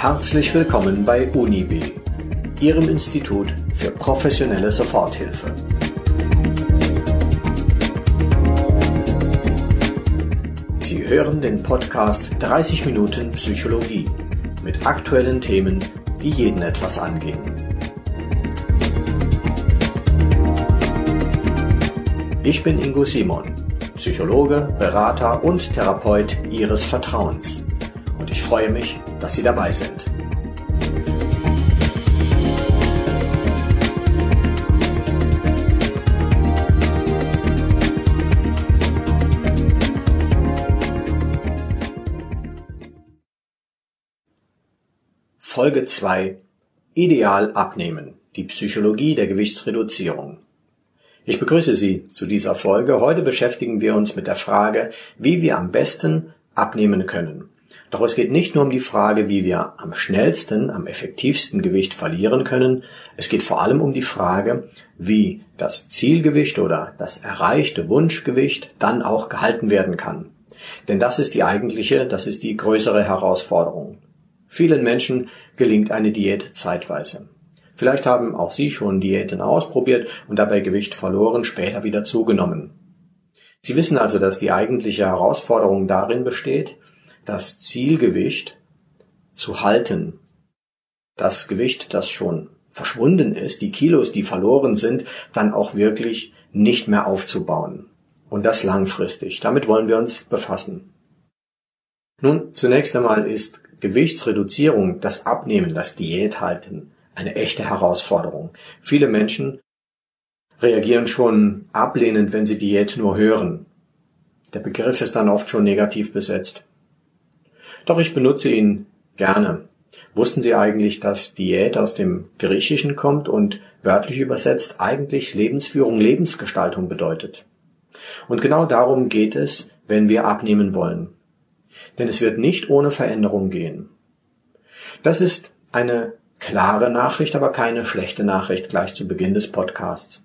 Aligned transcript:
Herzlich 0.00 0.54
willkommen 0.54 1.04
bei 1.04 1.28
UNIB, 1.28 1.92
Ihrem 2.58 2.88
Institut 2.88 3.48
für 3.74 3.90
professionelle 3.90 4.70
Soforthilfe. 4.70 5.54
Sie 10.80 11.06
hören 11.06 11.42
den 11.42 11.62
Podcast 11.62 12.30
30 12.38 12.86
Minuten 12.86 13.30
Psychologie 13.32 14.08
mit 14.64 14.86
aktuellen 14.86 15.38
Themen, 15.38 15.84
die 16.22 16.30
jeden 16.30 16.62
etwas 16.62 16.98
angehen. 16.98 17.38
Ich 22.42 22.62
bin 22.62 22.78
Ingo 22.78 23.04
Simon, 23.04 23.54
Psychologe, 23.96 24.74
Berater 24.78 25.44
und 25.44 25.74
Therapeut 25.74 26.38
Ihres 26.50 26.84
Vertrauens. 26.84 27.66
Freue 28.50 28.68
mich, 28.68 28.98
dass 29.20 29.36
Sie 29.36 29.44
dabei 29.44 29.70
sind. 29.70 30.06
Folge 45.38 45.84
2 45.84 46.38
Ideal 46.94 47.52
abnehmen. 47.52 48.14
Die 48.34 48.42
Psychologie 48.42 49.14
der 49.14 49.28
Gewichtsreduzierung. 49.28 50.38
Ich 51.24 51.38
begrüße 51.38 51.76
Sie 51.76 52.10
zu 52.12 52.26
dieser 52.26 52.56
Folge. 52.56 53.00
Heute 53.00 53.22
beschäftigen 53.22 53.80
wir 53.80 53.94
uns 53.94 54.16
mit 54.16 54.26
der 54.26 54.34
Frage, 54.34 54.90
wie 55.18 55.40
wir 55.40 55.56
am 55.56 55.70
besten 55.70 56.34
abnehmen 56.56 57.06
können. 57.06 57.49
Doch 57.90 58.02
es 58.02 58.14
geht 58.14 58.30
nicht 58.30 58.54
nur 58.54 58.64
um 58.64 58.70
die 58.70 58.80
Frage, 58.80 59.28
wie 59.28 59.44
wir 59.44 59.74
am 59.78 59.94
schnellsten, 59.94 60.70
am 60.70 60.86
effektivsten 60.86 61.62
Gewicht 61.62 61.94
verlieren 61.94 62.44
können. 62.44 62.84
Es 63.16 63.28
geht 63.28 63.42
vor 63.42 63.62
allem 63.62 63.80
um 63.80 63.92
die 63.92 64.02
Frage, 64.02 64.68
wie 64.96 65.42
das 65.56 65.88
Zielgewicht 65.88 66.58
oder 66.58 66.94
das 66.98 67.18
erreichte 67.18 67.88
Wunschgewicht 67.88 68.74
dann 68.78 69.02
auch 69.02 69.28
gehalten 69.28 69.70
werden 69.70 69.96
kann. 69.96 70.30
Denn 70.88 70.98
das 70.98 71.18
ist 71.18 71.34
die 71.34 71.42
eigentliche, 71.42 72.06
das 72.06 72.26
ist 72.26 72.42
die 72.42 72.56
größere 72.56 73.02
Herausforderung. 73.02 73.98
Vielen 74.46 74.82
Menschen 74.82 75.28
gelingt 75.56 75.90
eine 75.90 76.12
Diät 76.12 76.50
zeitweise. 76.54 77.28
Vielleicht 77.76 78.04
haben 78.04 78.34
auch 78.34 78.50
Sie 78.50 78.70
schon 78.70 79.00
Diäten 79.00 79.40
ausprobiert 79.40 80.08
und 80.28 80.38
dabei 80.38 80.60
Gewicht 80.60 80.94
verloren, 80.94 81.44
später 81.44 81.82
wieder 81.82 82.04
zugenommen. 82.04 82.72
Sie 83.62 83.76
wissen 83.76 83.96
also, 83.96 84.18
dass 84.18 84.38
die 84.38 84.52
eigentliche 84.52 85.06
Herausforderung 85.06 85.86
darin 85.86 86.24
besteht, 86.24 86.76
das 87.24 87.58
Zielgewicht 87.60 88.56
zu 89.34 89.62
halten. 89.62 90.18
Das 91.16 91.48
Gewicht, 91.48 91.94
das 91.94 92.08
schon 92.10 92.48
verschwunden 92.72 93.34
ist, 93.34 93.62
die 93.62 93.70
Kilos, 93.70 94.12
die 94.12 94.22
verloren 94.22 94.76
sind, 94.76 95.04
dann 95.32 95.52
auch 95.52 95.74
wirklich 95.74 96.32
nicht 96.52 96.88
mehr 96.88 97.06
aufzubauen. 97.06 97.86
Und 98.28 98.44
das 98.44 98.62
langfristig. 98.62 99.40
Damit 99.40 99.66
wollen 99.66 99.88
wir 99.88 99.98
uns 99.98 100.24
befassen. 100.24 100.92
Nun, 102.22 102.54
zunächst 102.54 102.94
einmal 102.94 103.28
ist 103.28 103.60
Gewichtsreduzierung, 103.80 105.00
das 105.00 105.26
Abnehmen, 105.26 105.74
das 105.74 105.96
Diät 105.96 106.40
halten, 106.40 106.92
eine 107.14 107.34
echte 107.34 107.68
Herausforderung. 107.68 108.50
Viele 108.80 109.08
Menschen 109.08 109.60
reagieren 110.60 111.06
schon 111.06 111.66
ablehnend, 111.72 112.32
wenn 112.32 112.46
sie 112.46 112.58
Diät 112.58 112.96
nur 112.98 113.16
hören. 113.16 113.66
Der 114.52 114.60
Begriff 114.60 115.00
ist 115.00 115.16
dann 115.16 115.28
oft 115.28 115.48
schon 115.48 115.64
negativ 115.64 116.12
besetzt. 116.12 116.64
Doch 117.86 117.98
ich 117.98 118.14
benutze 118.14 118.50
ihn 118.50 118.86
gerne. 119.16 119.68
Wussten 120.14 120.42
Sie 120.42 120.54
eigentlich, 120.54 121.00
dass 121.00 121.34
Diät 121.34 121.76
aus 121.76 121.94
dem 121.94 122.28
Griechischen 122.38 122.96
kommt 122.96 123.28
und 123.28 123.60
wörtlich 123.82 124.18
übersetzt 124.18 124.80
eigentlich 124.80 125.34
Lebensführung, 125.34 125.98
Lebensgestaltung 125.98 126.88
bedeutet? 126.88 127.44
Und 128.28 128.40
genau 128.40 128.66
darum 128.66 129.08
geht 129.08 129.34
es, 129.34 129.68
wenn 129.86 130.08
wir 130.08 130.24
abnehmen 130.24 130.74
wollen. 130.74 131.08
Denn 131.98 132.08
es 132.08 132.20
wird 132.20 132.38
nicht 132.38 132.70
ohne 132.70 132.90
Veränderung 132.90 133.50
gehen. 133.50 133.88
Das 135.02 135.20
ist 135.20 135.52
eine 135.72 136.14
klare 136.38 136.90
Nachricht, 136.90 137.36
aber 137.36 137.52
keine 137.52 137.84
schlechte 137.84 138.24
Nachricht 138.24 138.70
gleich 138.70 138.94
zu 138.94 139.06
Beginn 139.06 139.34
des 139.34 139.50
Podcasts. 139.50 140.22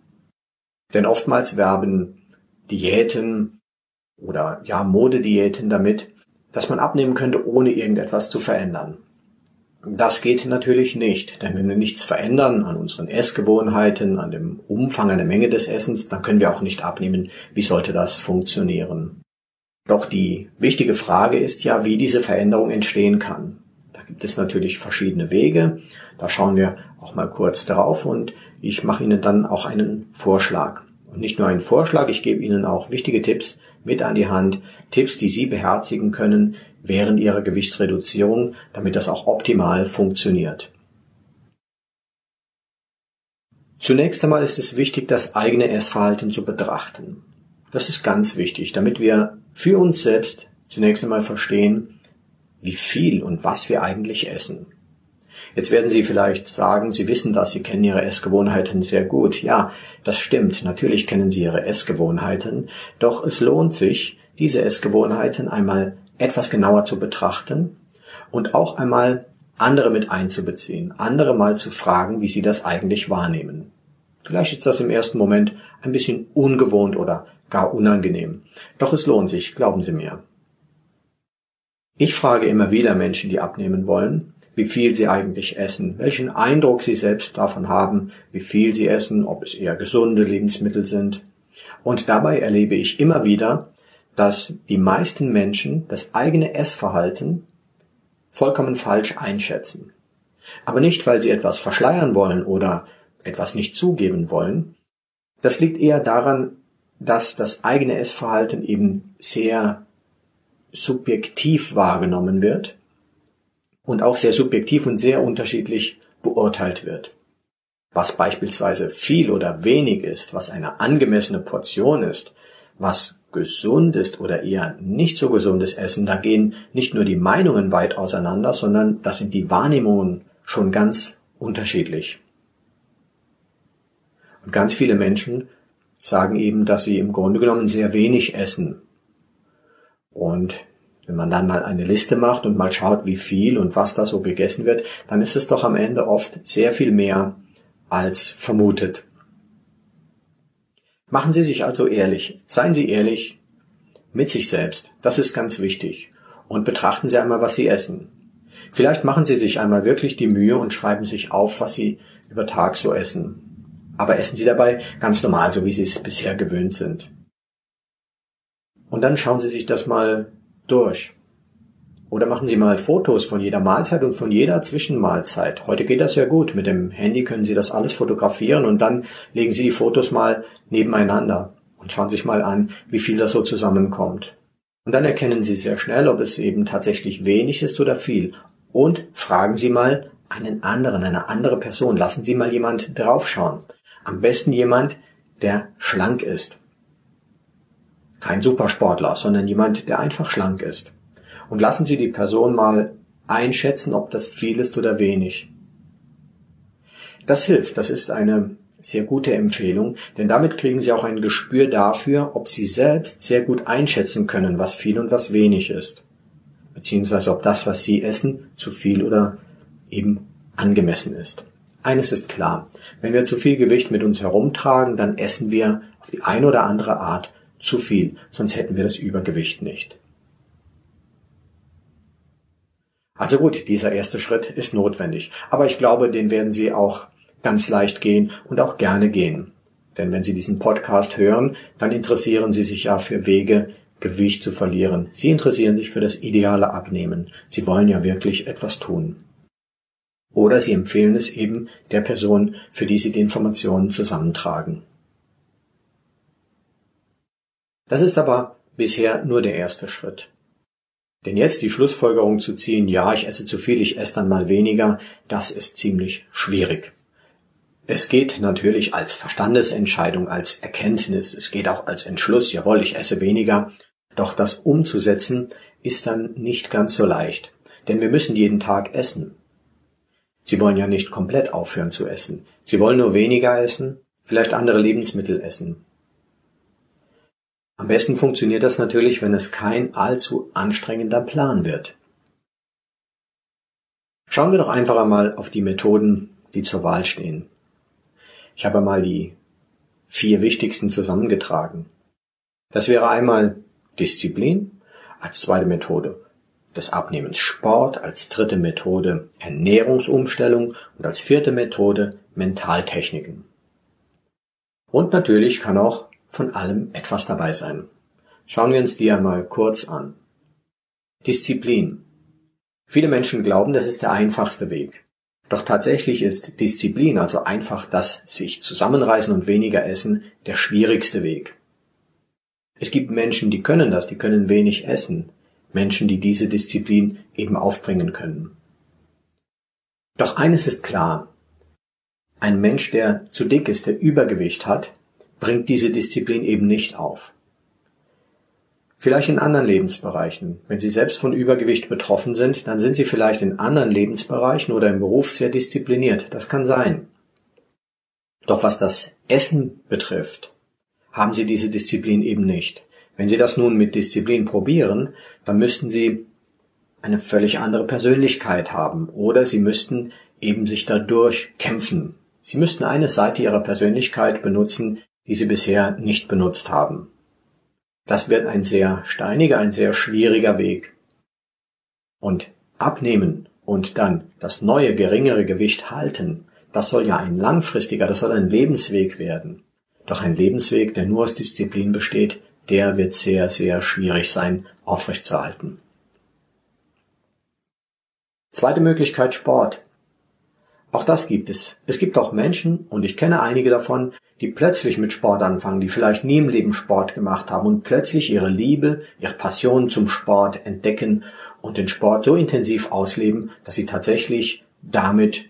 Denn 0.93 1.05
oftmals 1.05 1.57
werben 1.57 2.21
Diäten 2.71 3.59
oder 4.17 4.61
ja 4.63 4.83
Modediäten 4.83 5.69
damit, 5.69 6.14
dass 6.55 6.69
man 6.69 6.79
abnehmen 6.79 7.13
könnte, 7.13 7.47
ohne 7.47 7.71
irgendetwas 7.71 8.29
zu 8.29 8.39
verändern. 8.39 8.97
Das 9.87 10.21
geht 10.21 10.47
natürlich 10.47 10.95
nicht, 10.95 11.43
denn 11.43 11.55
wenn 11.55 11.69
wir 11.69 11.75
nichts 11.75 12.03
verändern 12.03 12.63
an 12.63 12.75
unseren 12.75 13.07
Essgewohnheiten, 13.07 14.17
an 14.17 14.31
dem 14.31 14.59
Umfang, 14.67 15.11
an 15.11 15.17
der 15.17 15.27
Menge 15.27 15.49
des 15.49 15.67
Essens, 15.67 16.07
dann 16.07 16.23
können 16.23 16.39
wir 16.39 16.51
auch 16.51 16.61
nicht 16.61 16.83
abnehmen. 16.83 17.29
Wie 17.53 17.61
sollte 17.61 17.93
das 17.93 18.15
funktionieren? 18.17 19.21
Doch 19.87 20.07
die 20.07 20.49
wichtige 20.57 20.95
Frage 20.95 21.37
ist 21.37 21.63
ja, 21.63 21.85
wie 21.85 21.97
diese 21.97 22.21
Veränderung 22.21 22.71
entstehen 22.71 23.19
kann 23.19 23.59
gibt 24.07 24.23
es 24.23 24.37
natürlich 24.37 24.77
verschiedene 24.77 25.31
Wege. 25.31 25.81
Da 26.17 26.29
schauen 26.29 26.55
wir 26.55 26.77
auch 26.99 27.15
mal 27.15 27.27
kurz 27.27 27.65
drauf 27.65 28.05
und 28.05 28.33
ich 28.61 28.83
mache 28.83 29.03
Ihnen 29.03 29.21
dann 29.21 29.45
auch 29.45 29.65
einen 29.65 30.09
Vorschlag. 30.13 30.81
Und 31.11 31.19
nicht 31.19 31.39
nur 31.39 31.47
einen 31.47 31.61
Vorschlag, 31.61 32.09
ich 32.09 32.23
gebe 32.23 32.43
Ihnen 32.43 32.65
auch 32.65 32.89
wichtige 32.89 33.21
Tipps 33.21 33.57
mit 33.85 34.01
an 34.01 34.15
die 34.15 34.27
Hand, 34.27 34.59
Tipps, 34.91 35.17
die 35.17 35.29
Sie 35.29 35.45
beherzigen 35.45 36.11
können 36.11 36.55
während 36.83 37.19
Ihrer 37.19 37.41
Gewichtsreduzierung, 37.41 38.55
damit 38.73 38.95
das 38.95 39.07
auch 39.07 39.27
optimal 39.27 39.85
funktioniert. 39.85 40.71
Zunächst 43.79 44.23
einmal 44.23 44.43
ist 44.43 44.57
es 44.57 44.77
wichtig, 44.77 45.07
das 45.07 45.35
eigene 45.35 45.69
Essverhalten 45.69 46.31
zu 46.31 46.43
betrachten. 46.43 47.23
Das 47.71 47.89
ist 47.89 48.03
ganz 48.03 48.35
wichtig, 48.35 48.71
damit 48.71 48.99
wir 48.99 49.37
für 49.53 49.77
uns 49.77 50.01
selbst 50.01 50.47
zunächst 50.67 51.03
einmal 51.03 51.21
verstehen, 51.21 51.99
wie 52.61 52.71
viel 52.73 53.21
und 53.21 53.43
was 53.43 53.69
wir 53.69 53.83
eigentlich 53.83 54.29
essen. 54.29 54.67
Jetzt 55.55 55.71
werden 55.71 55.89
Sie 55.89 56.03
vielleicht 56.03 56.47
sagen, 56.47 56.91
Sie 56.91 57.07
wissen 57.07 57.33
das, 57.33 57.51
Sie 57.51 57.63
kennen 57.63 57.83
Ihre 57.83 58.01
Essgewohnheiten 58.01 58.83
sehr 58.83 59.05
gut. 59.05 59.41
Ja, 59.41 59.71
das 60.03 60.19
stimmt, 60.19 60.63
natürlich 60.63 61.07
kennen 61.07 61.31
Sie 61.31 61.43
Ihre 61.43 61.65
Essgewohnheiten, 61.65 62.69
doch 62.99 63.25
es 63.25 63.39
lohnt 63.39 63.73
sich, 63.73 64.19
diese 64.37 64.61
Essgewohnheiten 64.61 65.47
einmal 65.47 65.97
etwas 66.17 66.49
genauer 66.49 66.85
zu 66.85 66.99
betrachten 66.99 67.77
und 68.31 68.53
auch 68.53 68.77
einmal 68.77 69.25
andere 69.57 69.89
mit 69.89 70.11
einzubeziehen, 70.11 70.93
andere 70.97 71.33
mal 71.33 71.57
zu 71.57 71.71
fragen, 71.71 72.21
wie 72.21 72.27
sie 72.27 72.41
das 72.41 72.65
eigentlich 72.65 73.09
wahrnehmen. 73.09 73.71
Vielleicht 74.23 74.53
ist 74.53 74.65
das 74.65 74.81
im 74.81 74.89
ersten 74.89 75.17
Moment 75.17 75.55
ein 75.81 75.91
bisschen 75.91 76.27
ungewohnt 76.33 76.97
oder 76.97 77.27
gar 77.49 77.73
unangenehm. 77.73 78.41
Doch 78.77 78.91
es 78.91 79.05
lohnt 79.05 79.29
sich, 79.29 79.55
glauben 79.55 79.81
Sie 79.83 79.91
mir. 79.91 80.23
Ich 81.97 82.15
frage 82.15 82.47
immer 82.47 82.71
wieder 82.71 82.95
Menschen, 82.95 83.29
die 83.29 83.39
abnehmen 83.39 83.87
wollen, 83.87 84.33
wie 84.55 84.65
viel 84.65 84.95
sie 84.95 85.07
eigentlich 85.07 85.57
essen, 85.57 85.95
welchen 85.97 86.29
Eindruck 86.29 86.81
sie 86.81 86.95
selbst 86.95 87.37
davon 87.37 87.67
haben, 87.67 88.11
wie 88.31 88.39
viel 88.39 88.73
sie 88.73 88.87
essen, 88.87 89.25
ob 89.25 89.43
es 89.43 89.53
eher 89.53 89.75
gesunde 89.75 90.23
Lebensmittel 90.23 90.85
sind. 90.85 91.23
Und 91.83 92.09
dabei 92.09 92.39
erlebe 92.39 92.75
ich 92.75 92.99
immer 92.99 93.25
wieder, 93.25 93.69
dass 94.15 94.53
die 94.69 94.77
meisten 94.77 95.31
Menschen 95.31 95.87
das 95.89 96.13
eigene 96.13 96.53
Essverhalten 96.53 97.45
vollkommen 98.31 98.75
falsch 98.75 99.15
einschätzen. 99.17 99.91
Aber 100.63 100.79
nicht, 100.79 101.05
weil 101.05 101.21
sie 101.21 101.31
etwas 101.31 101.59
verschleiern 101.59 102.15
wollen 102.15 102.43
oder 102.45 102.85
etwas 103.23 103.55
nicht 103.55 103.75
zugeben 103.75 104.29
wollen. 104.29 104.75
Das 105.41 105.59
liegt 105.59 105.77
eher 105.77 105.99
daran, 105.99 106.57
dass 106.99 107.35
das 107.35 107.63
eigene 107.63 107.97
Essverhalten 107.97 108.63
eben 108.63 109.15
sehr 109.19 109.85
subjektiv 110.71 111.75
wahrgenommen 111.75 112.41
wird 112.41 112.77
und 113.85 114.01
auch 114.01 114.15
sehr 114.15 114.33
subjektiv 114.33 114.85
und 114.85 114.99
sehr 114.99 115.23
unterschiedlich 115.23 115.99
beurteilt 116.23 116.85
wird. 116.85 117.11
Was 117.91 118.17
beispielsweise 118.17 118.89
viel 118.89 119.31
oder 119.31 119.63
wenig 119.63 120.03
ist, 120.03 120.33
was 120.33 120.49
eine 120.49 120.79
angemessene 120.79 121.39
Portion 121.39 122.03
ist, 122.03 122.33
was 122.77 123.15
gesund 123.31 123.95
ist 123.95 124.19
oder 124.19 124.43
eher 124.43 124.75
nicht 124.79 125.17
so 125.17 125.29
gesundes 125.29 125.73
Essen, 125.73 126.05
da 126.05 126.17
gehen 126.17 126.55
nicht 126.73 126.93
nur 126.93 127.05
die 127.05 127.15
Meinungen 127.15 127.71
weit 127.71 127.97
auseinander, 127.97 128.53
sondern 128.53 129.01
das 129.01 129.19
sind 129.19 129.33
die 129.33 129.49
Wahrnehmungen 129.49 130.21
schon 130.43 130.71
ganz 130.71 131.17
unterschiedlich. 131.39 132.19
Und 134.45 134.51
ganz 134.51 134.73
viele 134.73 134.95
Menschen 134.95 135.47
sagen 136.01 136.35
eben, 136.35 136.65
dass 136.65 136.83
sie 136.83 136.99
im 136.99 137.13
Grunde 137.13 137.39
genommen 137.39 137.67
sehr 137.67 137.93
wenig 137.93 138.35
essen, 138.35 138.81
und 140.15 140.55
wenn 141.07 141.15
man 141.15 141.29
dann 141.29 141.47
mal 141.47 141.63
eine 141.63 141.83
Liste 141.83 142.15
macht 142.15 142.45
und 142.45 142.57
mal 142.57 142.71
schaut, 142.71 143.05
wie 143.05 143.17
viel 143.17 143.57
und 143.57 143.75
was 143.75 143.93
da 143.93 144.05
so 144.05 144.21
gegessen 144.21 144.65
wird, 144.65 144.83
dann 145.07 145.21
ist 145.21 145.35
es 145.35 145.47
doch 145.47 145.63
am 145.63 145.75
Ende 145.75 146.07
oft 146.07 146.39
sehr 146.47 146.73
viel 146.73 146.91
mehr 146.91 147.35
als 147.89 148.29
vermutet. 148.29 149.05
Machen 151.09 151.33
Sie 151.33 151.43
sich 151.43 151.63
also 151.63 151.87
ehrlich, 151.87 152.41
seien 152.47 152.73
Sie 152.73 152.89
ehrlich 152.89 153.39
mit 154.13 154.29
sich 154.29 154.49
selbst, 154.49 154.91
das 155.01 155.19
ist 155.19 155.33
ganz 155.33 155.59
wichtig. 155.59 156.11
Und 156.47 156.63
betrachten 156.63 157.09
Sie 157.09 157.17
einmal, 157.17 157.41
was 157.41 157.55
Sie 157.55 157.67
essen. 157.67 158.09
Vielleicht 158.71 159.03
machen 159.03 159.25
Sie 159.25 159.35
sich 159.35 159.59
einmal 159.59 159.85
wirklich 159.85 160.15
die 160.15 160.27
Mühe 160.27 160.57
und 160.57 160.73
schreiben 160.73 161.05
sich 161.05 161.31
auf, 161.31 161.61
was 161.61 161.73
Sie 161.73 161.99
über 162.29 162.45
Tag 162.45 162.75
so 162.75 162.93
essen. 162.93 163.93
Aber 163.97 164.19
essen 164.19 164.37
Sie 164.37 164.45
dabei 164.45 164.81
ganz 164.99 165.23
normal, 165.23 165.51
so 165.51 165.65
wie 165.65 165.73
Sie 165.73 165.83
es 165.83 165.99
bisher 165.99 166.35
gewöhnt 166.35 166.73
sind. 166.73 167.11
Und 168.89 169.01
dann 169.01 169.17
schauen 169.17 169.39
Sie 169.39 169.49
sich 169.49 169.65
das 169.65 169.87
mal 169.87 170.31
durch. 170.67 171.13
Oder 172.09 172.27
machen 172.27 172.47
Sie 172.47 172.55
mal 172.55 172.77
Fotos 172.77 173.25
von 173.25 173.41
jeder 173.41 173.59
Mahlzeit 173.59 174.03
und 174.03 174.13
von 174.13 174.31
jeder 174.31 174.61
Zwischenmahlzeit. 174.61 175.67
Heute 175.67 175.85
geht 175.85 176.01
das 176.01 176.15
ja 176.15 176.25
gut. 176.25 176.55
Mit 176.55 176.65
dem 176.67 176.91
Handy 176.91 177.23
können 177.23 177.45
Sie 177.45 177.53
das 177.53 177.71
alles 177.71 177.93
fotografieren 177.93 178.65
und 178.65 178.79
dann 178.79 179.05
legen 179.33 179.51
Sie 179.51 179.63
die 179.63 179.71
Fotos 179.71 180.11
mal 180.11 180.45
nebeneinander 180.69 181.53
und 181.77 181.91
schauen 181.91 182.09
sich 182.09 182.23
mal 182.23 182.41
an, 182.41 182.69
wie 182.89 182.99
viel 182.99 183.17
das 183.17 183.31
so 183.31 183.41
zusammenkommt. 183.41 184.37
Und 184.85 184.93
dann 184.93 185.03
erkennen 185.03 185.43
Sie 185.43 185.55
sehr 185.55 185.77
schnell, 185.77 186.07
ob 186.07 186.19
es 186.19 186.37
eben 186.37 186.65
tatsächlich 186.65 187.25
wenig 187.25 187.63
ist 187.63 187.79
oder 187.79 187.95
viel. 187.95 188.33
Und 188.71 189.03
fragen 189.13 189.55
Sie 189.55 189.69
mal 189.69 190.11
einen 190.29 190.63
anderen, 190.63 191.03
eine 191.03 191.27
andere 191.27 191.57
Person. 191.57 191.97
Lassen 191.97 192.23
Sie 192.23 192.35
mal 192.35 192.53
jemand 192.53 192.97
draufschauen. 192.97 193.59
Am 194.03 194.21
besten 194.21 194.53
jemand, 194.53 194.97
der 195.41 195.69
schlank 195.79 196.21
ist. 196.21 196.59
Kein 198.25 198.41
Supersportler, 198.41 199.15
sondern 199.15 199.47
jemand, 199.47 199.87
der 199.87 199.99
einfach 199.99 200.31
schlank 200.31 200.63
ist. 200.63 200.91
Und 201.47 201.61
lassen 201.61 201.85
Sie 201.85 201.95
die 201.95 202.07
Person 202.07 202.55
mal 202.55 202.93
einschätzen, 203.27 203.93
ob 203.93 204.09
das 204.09 204.29
viel 204.29 204.59
ist 204.59 204.79
oder 204.79 204.97
wenig. 204.97 205.47
Das 207.27 207.43
hilft. 207.43 207.77
Das 207.77 207.91
ist 207.91 208.09
eine 208.09 208.57
sehr 208.81 209.03
gute 209.03 209.35
Empfehlung, 209.35 209.97
denn 210.17 210.27
damit 210.27 210.57
kriegen 210.57 210.81
Sie 210.81 210.91
auch 210.91 211.03
ein 211.03 211.21
Gespür 211.21 211.67
dafür, 211.67 212.35
ob 212.35 212.47
Sie 212.47 212.65
selbst 212.65 213.21
sehr 213.21 213.41
gut 213.41 213.67
einschätzen 213.67 214.25
können, 214.25 214.57
was 214.57 214.73
viel 214.73 214.97
und 214.97 215.11
was 215.11 215.31
wenig 215.31 215.69
ist. 215.69 216.03
Beziehungsweise 216.73 217.29
ob 217.29 217.43
das, 217.43 217.67
was 217.67 217.83
Sie 217.83 218.01
essen, 218.01 218.47
zu 218.55 218.71
viel 218.71 219.03
oder 219.03 219.37
eben 219.91 220.25
angemessen 220.55 221.15
ist. 221.15 221.45
Eines 221.83 222.11
ist 222.11 222.27
klar, 222.27 222.71
wenn 223.01 223.13
wir 223.13 223.23
zu 223.25 223.37
viel 223.37 223.55
Gewicht 223.55 223.91
mit 223.91 224.01
uns 224.01 224.23
herumtragen, 224.23 224.97
dann 224.97 225.19
essen 225.19 225.51
wir 225.51 225.83
auf 225.99 226.09
die 226.09 226.23
eine 226.23 226.47
oder 226.47 226.63
andere 226.63 226.99
Art 226.99 227.29
zu 227.59 227.77
viel, 227.77 228.17
sonst 228.31 228.55
hätten 228.55 228.75
wir 228.75 228.83
das 228.83 228.97
Übergewicht 228.97 229.61
nicht. 229.61 229.97
Also 233.17 233.37
gut, 233.37 233.69
dieser 233.69 233.91
erste 233.93 234.19
Schritt 234.19 234.49
ist 234.49 234.73
notwendig, 234.73 235.31
aber 235.49 235.65
ich 235.65 235.77
glaube, 235.77 236.11
den 236.11 236.29
werden 236.29 236.51
Sie 236.51 236.73
auch 236.73 237.07
ganz 237.43 237.69
leicht 237.69 238.01
gehen 238.01 238.31
und 238.49 238.59
auch 238.59 238.77
gerne 238.77 239.09
gehen. 239.09 239.51
Denn 239.97 240.11
wenn 240.11 240.23
Sie 240.23 240.33
diesen 240.33 240.59
Podcast 240.59 241.17
hören, 241.17 241.55
dann 241.77 241.91
interessieren 241.91 242.51
Sie 242.51 242.63
sich 242.63 242.85
ja 242.85 242.97
für 242.97 243.25
Wege, 243.25 243.69
Gewicht 244.01 244.43
zu 244.43 244.51
verlieren. 244.51 245.07
Sie 245.13 245.29
interessieren 245.29 245.77
sich 245.77 245.89
für 245.89 246.01
das 246.01 246.15
ideale 246.15 246.71
Abnehmen. 246.71 247.31
Sie 247.47 247.65
wollen 247.65 247.87
ja 247.87 248.03
wirklich 248.03 248.47
etwas 248.47 248.79
tun. 248.79 249.15
Oder 250.33 250.59
Sie 250.59 250.73
empfehlen 250.73 251.15
es 251.15 251.31
eben 251.31 251.69
der 251.91 252.01
Person, 252.01 252.55
für 252.73 252.85
die 252.85 252.97
Sie 252.97 253.13
die 253.13 253.21
Informationen 253.21 253.89
zusammentragen. 253.89 254.83
Das 257.87 258.01
ist 258.01 258.17
aber 258.17 258.59
bisher 258.75 259.25
nur 259.25 259.41
der 259.41 259.55
erste 259.55 259.87
Schritt. 259.87 260.29
Denn 261.25 261.37
jetzt 261.37 261.61
die 261.61 261.69
Schlussfolgerung 261.69 262.39
zu 262.39 262.55
ziehen, 262.55 262.87
ja, 262.87 263.13
ich 263.13 263.27
esse 263.27 263.45
zu 263.45 263.57
viel, 263.57 263.81
ich 263.81 263.97
esse 263.97 264.15
dann 264.15 264.29
mal 264.29 264.47
weniger, 264.47 264.99
das 265.27 265.51
ist 265.51 265.77
ziemlich 265.77 266.25
schwierig. 266.31 266.93
Es 267.87 268.09
geht 268.09 268.39
natürlich 268.41 268.93
als 268.93 269.13
Verstandesentscheidung, 269.13 270.27
als 270.27 270.59
Erkenntnis, 270.59 271.33
es 271.33 271.51
geht 271.51 271.67
auch 271.67 271.87
als 271.87 272.05
Entschluss, 272.05 272.51
jawohl, 272.51 272.81
ich 272.81 272.95
esse 272.95 273.21
weniger, 273.21 273.71
doch 274.15 274.33
das 274.33 274.55
umzusetzen 274.55 275.49
ist 275.83 276.07
dann 276.07 276.33
nicht 276.33 276.71
ganz 276.71 276.95
so 276.95 277.05
leicht, 277.05 277.53
denn 277.87 278.01
wir 278.01 278.09
müssen 278.09 278.35
jeden 278.35 278.59
Tag 278.59 278.95
essen. 278.95 279.35
Sie 280.43 280.59
wollen 280.59 280.77
ja 280.77 280.87
nicht 280.87 281.11
komplett 281.11 281.53
aufhören 281.53 281.91
zu 281.91 282.07
essen, 282.07 282.45
Sie 282.63 282.79
wollen 282.79 282.97
nur 282.97 283.13
weniger 283.13 283.61
essen, 283.61 283.99
vielleicht 284.23 284.55
andere 284.55 284.79
Lebensmittel 284.79 285.39
essen. 285.41 285.84
Am 287.77 287.87
besten 287.87 288.15
funktioniert 288.15 288.63
das 288.63 288.77
natürlich, 288.79 289.21
wenn 289.21 289.33
es 289.33 289.51
kein 289.51 289.95
allzu 289.95 290.49
anstrengender 290.53 291.21
Plan 291.21 291.65
wird. 291.65 291.95
Schauen 294.29 294.51
wir 294.51 294.57
doch 294.57 294.69
einfach 294.69 294.97
einmal 294.97 295.35
auf 295.35 295.49
die 295.49 295.61
Methoden, 295.61 296.29
die 296.53 296.63
zur 296.63 296.83
Wahl 296.83 297.05
stehen. 297.05 297.47
Ich 298.55 298.65
habe 298.65 298.81
mal 298.81 299.01
die 299.01 299.33
vier 300.07 300.41
wichtigsten 300.41 300.89
zusammengetragen. 300.89 301.87
Das 302.71 302.87
wäre 302.87 303.09
einmal 303.09 303.57
Disziplin 303.99 304.71
als 305.19 305.41
zweite 305.41 305.65
Methode, 305.65 306.19
des 306.75 306.91
Abnehmens 306.91 307.37
Sport 307.37 307.97
als 307.97 308.29
dritte 308.29 308.57
Methode, 308.57 309.29
Ernährungsumstellung 309.39 310.75
und 310.97 311.05
als 311.05 311.21
vierte 311.21 311.51
Methode 311.51 312.17
Mentaltechniken. 312.35 313.45
Und 314.91 315.13
natürlich 315.13 315.59
kann 315.61 315.77
auch 315.77 316.07
von 316.35 316.53
allem 316.53 316.89
etwas 316.91 317.25
dabei 317.25 317.53
sein. 317.53 317.85
Schauen 318.45 318.73
wir 318.73 318.79
uns 318.79 318.97
die 318.97 319.09
einmal 319.09 319.45
kurz 319.45 319.85
an. 319.85 320.15
Disziplin. 321.25 322.03
Viele 322.87 323.07
Menschen 323.07 323.41
glauben, 323.41 323.71
das 323.71 323.87
ist 323.87 324.01
der 324.01 324.11
einfachste 324.11 324.69
Weg. 324.69 325.05
Doch 325.47 325.63
tatsächlich 325.63 326.23
ist 326.23 326.59
Disziplin, 326.59 327.17
also 327.17 327.43
einfach 327.43 327.85
das 327.85 328.21
sich 328.25 328.61
zusammenreißen 328.61 329.33
und 329.33 329.47
weniger 329.47 329.85
essen, 329.85 330.23
der 330.45 330.55
schwierigste 330.55 331.23
Weg. 331.23 331.55
Es 332.79 332.91
gibt 332.91 333.11
Menschen, 333.11 333.49
die 333.49 333.63
können 333.63 333.89
das, 333.89 334.07
die 334.07 334.17
können 334.17 334.49
wenig 334.49 334.87
essen, 334.87 335.29
Menschen, 335.71 336.07
die 336.09 336.19
diese 336.19 336.49
Disziplin 336.49 337.19
eben 337.35 337.55
aufbringen 337.55 338.11
können. 338.11 338.57
Doch 340.17 340.35
eines 340.35 340.67
ist 340.67 340.83
klar, 340.83 341.33
ein 342.39 342.59
Mensch, 342.59 342.91
der 342.91 343.31
zu 343.31 343.45
dick 343.45 343.69
ist, 343.69 343.87
der 343.87 343.99
Übergewicht 343.99 344.67
hat, 344.67 344.93
bringt 345.39 345.69
diese 345.69 345.89
Disziplin 345.89 346.43
eben 346.43 346.67
nicht 346.67 346.97
auf. 346.97 347.33
Vielleicht 348.97 349.29
in 349.29 349.37
anderen 349.39 349.67
Lebensbereichen. 349.67 350.59
Wenn 350.67 350.79
Sie 350.79 350.89
selbst 350.89 351.19
von 351.19 351.33
Übergewicht 351.33 351.89
betroffen 351.89 352.33
sind, 352.33 352.67
dann 352.67 352.79
sind 352.79 352.95
Sie 352.95 353.05
vielleicht 353.05 353.41
in 353.41 353.59
anderen 353.59 353.91
Lebensbereichen 353.91 354.73
oder 354.73 354.89
im 354.89 354.99
Beruf 354.99 355.31
sehr 355.31 355.49
diszipliniert. 355.49 356.27
Das 356.31 356.49
kann 356.49 356.65
sein. 356.65 357.07
Doch 358.47 358.63
was 358.63 358.79
das 358.79 359.11
Essen 359.27 359.81
betrifft, 359.89 360.53
haben 361.11 361.33
Sie 361.33 361.45
diese 361.45 361.69
Disziplin 361.69 362.23
eben 362.23 362.45
nicht. 362.45 362.85
Wenn 363.17 363.29
Sie 363.29 363.37
das 363.37 363.57
nun 363.57 363.77
mit 363.77 363.95
Disziplin 363.95 364.45
probieren, 364.45 365.09
dann 365.45 365.57
müssten 365.57 365.91
Sie 365.91 366.25
eine 367.01 367.19
völlig 367.19 367.59
andere 367.59 367.85
Persönlichkeit 367.85 368.73
haben 368.73 369.09
oder 369.09 369.45
Sie 369.45 369.59
müssten 369.59 370.11
eben 370.41 370.67
sich 370.67 370.85
dadurch 370.85 371.53
kämpfen. 371.59 372.15
Sie 372.41 372.57
müssten 372.57 372.83
eine 372.83 373.09
Seite 373.09 373.43
Ihrer 373.43 373.61
Persönlichkeit 373.61 374.41
benutzen, 374.41 374.99
die 375.27 375.35
Sie 375.35 375.45
bisher 375.45 375.91
nicht 375.91 376.27
benutzt 376.27 376.69
haben. 376.69 377.11
Das 378.05 378.29
wird 378.29 378.45
ein 378.45 378.63
sehr 378.63 379.01
steiniger, 379.05 379.57
ein 379.57 379.71
sehr 379.71 379.93
schwieriger 379.93 380.57
Weg. 380.57 380.93
Und 382.19 382.51
abnehmen 382.77 383.49
und 383.65 383.97
dann 383.97 384.31
das 384.39 384.61
neue 384.61 384.95
geringere 384.95 385.45
Gewicht 385.45 385.89
halten, 385.91 386.45
das 386.71 386.89
soll 386.89 387.07
ja 387.07 387.17
ein 387.17 387.37
langfristiger, 387.37 388.05
das 388.05 388.19
soll 388.19 388.31
ein 388.31 388.49
Lebensweg 388.49 389.17
werden. 389.17 389.63
Doch 390.05 390.21
ein 390.21 390.35
Lebensweg, 390.35 390.93
der 390.93 391.05
nur 391.05 391.23
aus 391.23 391.33
Disziplin 391.33 391.91
besteht, 391.91 392.41
der 392.69 392.97
wird 392.97 393.15
sehr, 393.15 393.49
sehr 393.49 393.81
schwierig 393.81 394.31
sein, 394.31 394.65
aufrechtzuerhalten. 394.83 395.79
Zweite 398.51 398.81
Möglichkeit 398.81 399.33
Sport. 399.33 399.81
Auch 400.95 401.03
das 401.03 401.27
gibt 401.27 401.49
es. 401.49 401.75
Es 401.87 401.99
gibt 401.99 402.17
auch 402.17 402.31
Menschen, 402.31 402.87
und 402.89 403.03
ich 403.03 403.17
kenne 403.17 403.41
einige 403.41 403.69
davon, 403.69 404.13
die 404.39 404.47
plötzlich 404.47 404.97
mit 404.97 405.11
Sport 405.11 405.41
anfangen, 405.41 405.81
die 405.81 405.89
vielleicht 405.89 406.23
nie 406.23 406.37
im 406.37 406.47
Leben 406.47 406.71
Sport 406.71 407.13
gemacht 407.15 407.51
haben 407.51 407.67
und 407.67 407.83
plötzlich 407.83 408.31
ihre 408.31 408.47
Liebe, 408.47 409.01
ihre 409.19 409.33
Passion 409.33 409.89
zum 409.89 410.07
Sport 410.07 410.65
entdecken 410.65 411.25
und 411.61 411.75
den 411.75 411.89
Sport 411.89 412.23
so 412.23 412.37
intensiv 412.37 412.93
ausleben, 412.93 413.51
dass 413.65 413.75
sie 413.75 413.85
tatsächlich 413.85 414.63
damit 414.81 415.49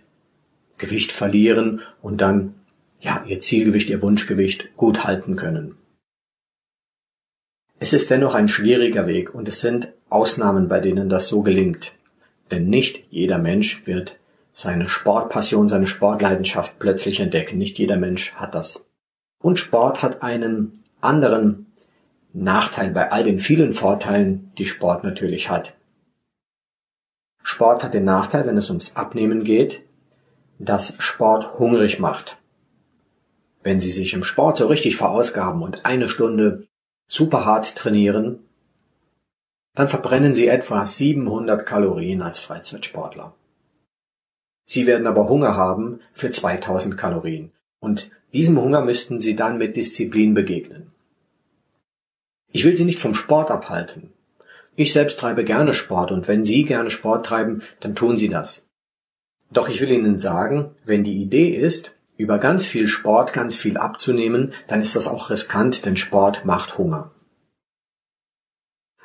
Gewicht 0.79 1.11
verlieren 1.11 1.81
und 2.01 2.21
dann 2.21 2.55
ja 2.99 3.23
ihr 3.27 3.39
Zielgewicht, 3.39 3.91
ihr 3.91 4.01
Wunschgewicht 4.01 4.75
gut 4.75 5.03
halten 5.03 5.35
können. 5.35 5.75
Es 7.77 7.93
ist 7.93 8.09
dennoch 8.09 8.33
ein 8.33 8.47
schwieriger 8.47 9.05
Weg 9.05 9.35
und 9.35 9.47
es 9.47 9.61
sind 9.61 9.89
Ausnahmen, 10.09 10.69
bei 10.69 10.79
denen 10.79 11.07
das 11.07 11.27
so 11.27 11.43
gelingt. 11.43 11.93
Denn 12.49 12.67
nicht 12.67 13.03
jeder 13.11 13.37
Mensch 13.37 13.85
wird 13.85 14.17
seine 14.57 14.87
Sportpassion, 14.87 15.67
seine 15.67 15.85
Sportleidenschaft 15.85 16.79
plötzlich 16.79 17.19
entdecken. 17.19 17.57
Nicht 17.57 17.77
jeder 17.77 17.97
Mensch 17.97 18.33
hat 18.35 18.55
das. 18.55 18.85
Und 19.43 19.59
Sport 19.59 20.01
hat 20.01 20.23
einen 20.23 20.85
anderen 21.01 21.73
Nachteil 22.31 22.91
bei 22.91 23.11
all 23.11 23.25
den 23.25 23.39
vielen 23.39 23.73
Vorteilen, 23.73 24.53
die 24.57 24.65
Sport 24.65 25.03
natürlich 25.03 25.49
hat. 25.49 25.73
Sport 27.43 27.83
hat 27.83 27.93
den 27.93 28.05
Nachteil, 28.05 28.47
wenn 28.47 28.57
es 28.57 28.69
ums 28.69 28.95
Abnehmen 28.95 29.43
geht, 29.43 29.81
dass 30.57 30.95
Sport 30.99 31.59
hungrig 31.59 31.99
macht. 31.99 32.37
Wenn 33.61 33.81
Sie 33.81 33.91
sich 33.91 34.13
im 34.13 34.23
Sport 34.23 34.57
so 34.57 34.67
richtig 34.67 34.95
verausgaben 34.95 35.61
und 35.63 35.85
eine 35.85 36.07
Stunde 36.07 36.65
super 37.09 37.43
hart 37.43 37.75
trainieren, 37.75 38.39
dann 39.73 39.89
verbrennen 39.89 40.33
Sie 40.33 40.47
etwa 40.47 40.85
700 40.85 41.65
Kalorien 41.65 42.21
als 42.21 42.39
Freizeitsportler. 42.39 43.33
Sie 44.65 44.87
werden 44.87 45.07
aber 45.07 45.29
Hunger 45.29 45.55
haben 45.55 45.99
für 46.11 46.31
2000 46.31 46.97
Kalorien 46.97 47.51
und 47.79 48.09
diesem 48.33 48.59
Hunger 48.59 48.81
müssten 48.81 49.21
Sie 49.21 49.35
dann 49.35 49.57
mit 49.57 49.77
Disziplin 49.77 50.33
begegnen. 50.33 50.91
Ich 52.51 52.65
will 52.65 52.75
Sie 52.75 52.85
nicht 52.85 52.99
vom 52.99 53.13
Sport 53.13 53.51
abhalten. 53.51 54.11
Ich 54.75 54.91
selbst 54.91 55.19
treibe 55.19 55.43
gerne 55.43 55.73
Sport 55.73 56.11
und 56.11 56.27
wenn 56.27 56.45
Sie 56.45 56.65
gerne 56.65 56.89
Sport 56.89 57.25
treiben, 57.25 57.61
dann 57.79 57.95
tun 57.95 58.17
Sie 58.17 58.27
das. 58.27 58.63
Doch 59.51 59.69
ich 59.69 59.79
will 59.79 59.91
Ihnen 59.91 60.19
sagen, 60.19 60.71
wenn 60.83 61.03
die 61.03 61.21
Idee 61.21 61.49
ist, 61.49 61.95
über 62.17 62.39
ganz 62.39 62.65
viel 62.65 62.87
Sport 62.87 63.33
ganz 63.33 63.55
viel 63.55 63.77
abzunehmen, 63.77 64.53
dann 64.67 64.79
ist 64.81 64.95
das 64.95 65.07
auch 65.07 65.29
riskant, 65.29 65.85
denn 65.85 65.97
Sport 65.97 66.45
macht 66.45 66.77
Hunger. 66.77 67.11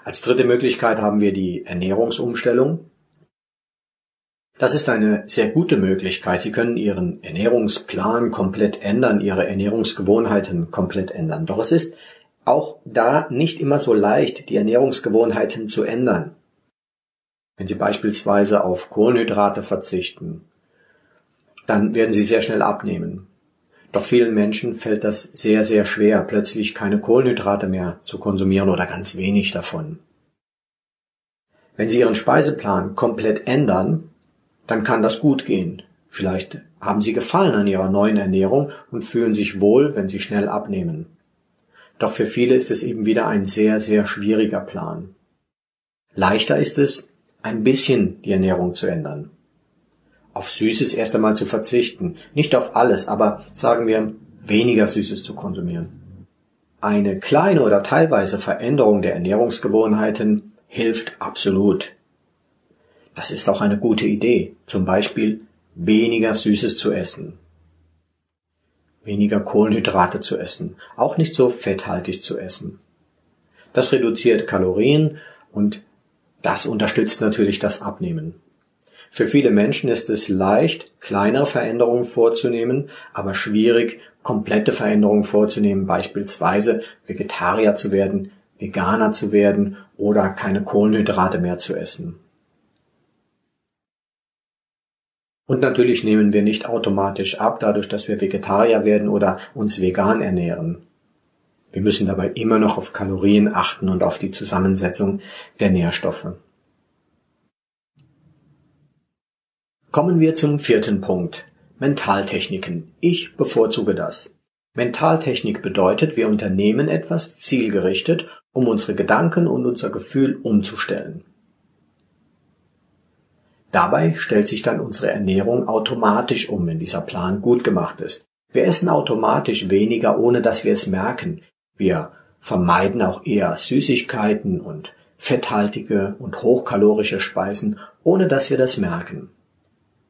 Als 0.03 0.23
dritte 0.23 0.45
Möglichkeit 0.45 0.99
haben 0.99 1.21
wir 1.21 1.33
die 1.33 1.67
Ernährungsumstellung. 1.67 2.90
Das 4.61 4.75
ist 4.75 4.91
eine 4.91 5.25
sehr 5.27 5.49
gute 5.49 5.79
Möglichkeit. 5.79 6.43
Sie 6.43 6.53
können 6.53 6.77
Ihren 6.77 7.23
Ernährungsplan 7.23 8.31
komplett 8.31 8.83
ändern, 8.83 9.23
Ihre 9.23 9.49
Ernährungsgewohnheiten 9.49 10.71
komplett 10.71 11.13
ändern. 11.13 11.47
Doch 11.47 11.61
es 11.61 11.73
ist 11.73 11.95
auch 12.45 12.77
da 12.85 13.27
nicht 13.31 13.63
immer 13.63 13.79
so 13.79 13.95
leicht, 13.95 14.51
die 14.51 14.57
Ernährungsgewohnheiten 14.57 15.67
zu 15.67 15.83
ändern. 15.83 16.37
Wenn 17.57 17.69
Sie 17.69 17.75
beispielsweise 17.75 18.63
auf 18.63 18.91
Kohlenhydrate 18.91 19.63
verzichten, 19.63 20.43
dann 21.67 21.95
werden 21.95 22.13
Sie 22.13 22.25
sehr 22.25 22.43
schnell 22.43 22.61
abnehmen. 22.61 23.29
Doch 23.93 24.05
vielen 24.05 24.35
Menschen 24.35 24.75
fällt 24.75 25.05
das 25.05 25.23
sehr, 25.23 25.65
sehr 25.65 25.87
schwer, 25.87 26.21
plötzlich 26.21 26.75
keine 26.75 27.01
Kohlenhydrate 27.01 27.67
mehr 27.67 27.99
zu 28.05 28.19
konsumieren 28.19 28.69
oder 28.69 28.85
ganz 28.85 29.17
wenig 29.17 29.53
davon. 29.53 30.01
Wenn 31.79 31.89
Sie 31.89 32.01
Ihren 32.01 32.15
Speiseplan 32.15 32.95
komplett 32.95 33.49
ändern, 33.49 34.11
dann 34.71 34.85
kann 34.85 35.03
das 35.03 35.21
gut 35.21 35.45
gehen. 35.45 35.83
Vielleicht 36.09 36.61
haben 36.81 37.03
Sie 37.03 37.13
Gefallen 37.13 37.55
an 37.55 37.67
Ihrer 37.67 37.91
neuen 37.91 38.17
Ernährung 38.17 38.71
und 38.91 39.05
fühlen 39.05 39.35
sich 39.35 39.61
wohl, 39.61 39.95
wenn 39.95 40.09
Sie 40.09 40.21
schnell 40.21 40.49
abnehmen. 40.49 41.07
Doch 41.99 42.13
für 42.13 42.27
viele 42.27 42.55
ist 42.55 42.71
es 42.71 42.83
eben 42.83 43.05
wieder 43.05 43.27
ein 43.27 43.45
sehr, 43.45 43.81
sehr 43.81 44.07
schwieriger 44.07 44.61
Plan. 44.61 45.15
Leichter 46.15 46.59
ist 46.59 46.79
es, 46.79 47.09
ein 47.43 47.63
bisschen 47.63 48.21
die 48.23 48.33
Ernährung 48.33 48.75
zu 48.75 48.87
ändern 48.87 49.31
auf 50.33 50.51
Süßes 50.51 50.95
erst 50.95 51.15
einmal 51.15 51.37
zu 51.37 51.47
verzichten. 51.47 52.17
Nicht 52.35 52.55
auf 52.55 52.77
alles, 52.77 53.09
aber 53.09 53.45
sagen 53.55 53.87
wir, 53.87 54.15
weniger 54.45 54.89
Süßes 54.89 55.23
zu 55.23 55.35
konsumieren. 55.35 55.89
Eine 56.81 57.19
kleine 57.19 57.63
oder 57.63 57.83
teilweise 57.83 58.39
Veränderung 58.39 59.03
der 59.03 59.15
Ernährungsgewohnheiten 59.15 60.53
hilft 60.67 61.13
absolut. 61.19 61.93
Das 63.15 63.31
ist 63.31 63.49
auch 63.49 63.61
eine 63.61 63.79
gute 63.79 64.07
Idee. 64.07 64.55
Zum 64.67 64.85
Beispiel 64.85 65.41
weniger 65.75 66.35
Süßes 66.35 66.79
zu 66.79 66.93
essen. 66.93 67.39
Weniger 69.05 69.41
Kohlenhydrate 69.41 70.21
zu 70.21 70.39
essen. 70.39 70.77
Auch 70.97 71.17
nicht 71.17 71.35
so 71.35 71.51
fetthaltig 71.51 72.23
zu 72.23 72.39
essen. 72.39 72.79
Das 73.73 73.93
reduziert 73.93 74.47
Kalorien 74.47 75.19
und 75.53 75.83
das 76.43 76.67
unterstützt 76.67 77.21
natürlich 77.21 77.59
das 77.59 77.83
Abnehmen. 77.83 78.35
Für 79.11 79.27
viele 79.27 79.51
Menschen 79.51 79.91
ist 79.91 80.09
es 80.09 80.29
leicht, 80.29 80.93
kleinere 81.01 81.47
Veränderungen 81.47 82.05
vorzunehmen, 82.05 82.91
aber 83.13 83.35
schwierig, 83.35 84.01
komplette 84.23 84.73
Veränderungen 84.73 85.25
vorzunehmen, 85.25 85.87
beispielsweise 85.87 86.83
Vegetarier 87.07 87.75
zu 87.75 87.91
werden, 87.91 88.31
Veganer 88.59 89.13
zu 89.13 89.33
werden 89.33 89.79
oder 89.97 90.29
keine 90.29 90.63
Kohlenhydrate 90.63 91.39
mehr 91.39 91.59
zu 91.59 91.75
essen. 91.75 92.21
Und 95.51 95.59
natürlich 95.59 96.05
nehmen 96.05 96.33
wir 96.33 96.43
nicht 96.43 96.69
automatisch 96.69 97.41
ab, 97.41 97.59
dadurch, 97.59 97.89
dass 97.89 98.07
wir 98.07 98.21
Vegetarier 98.21 98.85
werden 98.85 99.09
oder 99.09 99.41
uns 99.53 99.81
vegan 99.81 100.23
ernähren. 100.23 100.87
Wir 101.73 101.83
müssen 101.83 102.07
dabei 102.07 102.29
immer 102.29 102.61
noch 102.61 102.79
auf 102.79 102.93
Kalorien 102.93 103.53
achten 103.53 103.89
und 103.89 104.05
auf 104.05 104.21
die 104.21 104.31
Zusammensetzung 104.31 105.19
der 105.59 105.71
Nährstoffe. 105.73 106.35
Kommen 109.91 110.21
wir 110.21 110.37
zum 110.37 110.61
vierten 110.61 111.01
Punkt. 111.01 111.47
Mentaltechniken. 111.81 112.93
Ich 113.01 113.37
bevorzuge 113.37 113.97
das. 113.97 114.33
Mentaltechnik 114.77 115.63
bedeutet, 115.63 116.17
wir 116.17 116.29
unternehmen 116.29 116.87
etwas 116.87 117.35
zielgerichtet, 117.35 118.29
um 118.53 118.69
unsere 118.69 118.95
Gedanken 118.95 119.49
und 119.49 119.67
unser 119.67 119.91
Gefühl 119.91 120.37
umzustellen. 120.37 121.25
Dabei 123.73 124.15
stellt 124.15 124.49
sich 124.49 124.63
dann 124.63 124.81
unsere 124.81 125.11
Ernährung 125.11 125.69
automatisch 125.69 126.49
um, 126.49 126.67
wenn 126.67 126.79
dieser 126.79 127.01
Plan 127.01 127.41
gut 127.41 127.63
gemacht 127.63 128.01
ist. 128.01 128.25
Wir 128.53 128.65
essen 128.65 128.89
automatisch 128.89 129.71
weniger, 129.71 130.19
ohne 130.19 130.41
dass 130.41 130.65
wir 130.65 130.73
es 130.73 130.87
merken. 130.89 131.43
Wir 131.77 132.11
vermeiden 132.41 133.01
auch 133.03 133.25
eher 133.25 133.57
Süßigkeiten 133.57 134.61
und 134.61 134.93
fetthaltige 135.19 136.17
und 136.19 136.43
hochkalorische 136.43 137.21
Speisen, 137.21 137.79
ohne 138.03 138.27
dass 138.27 138.51
wir 138.51 138.59
das 138.59 138.77
merken. 138.77 139.31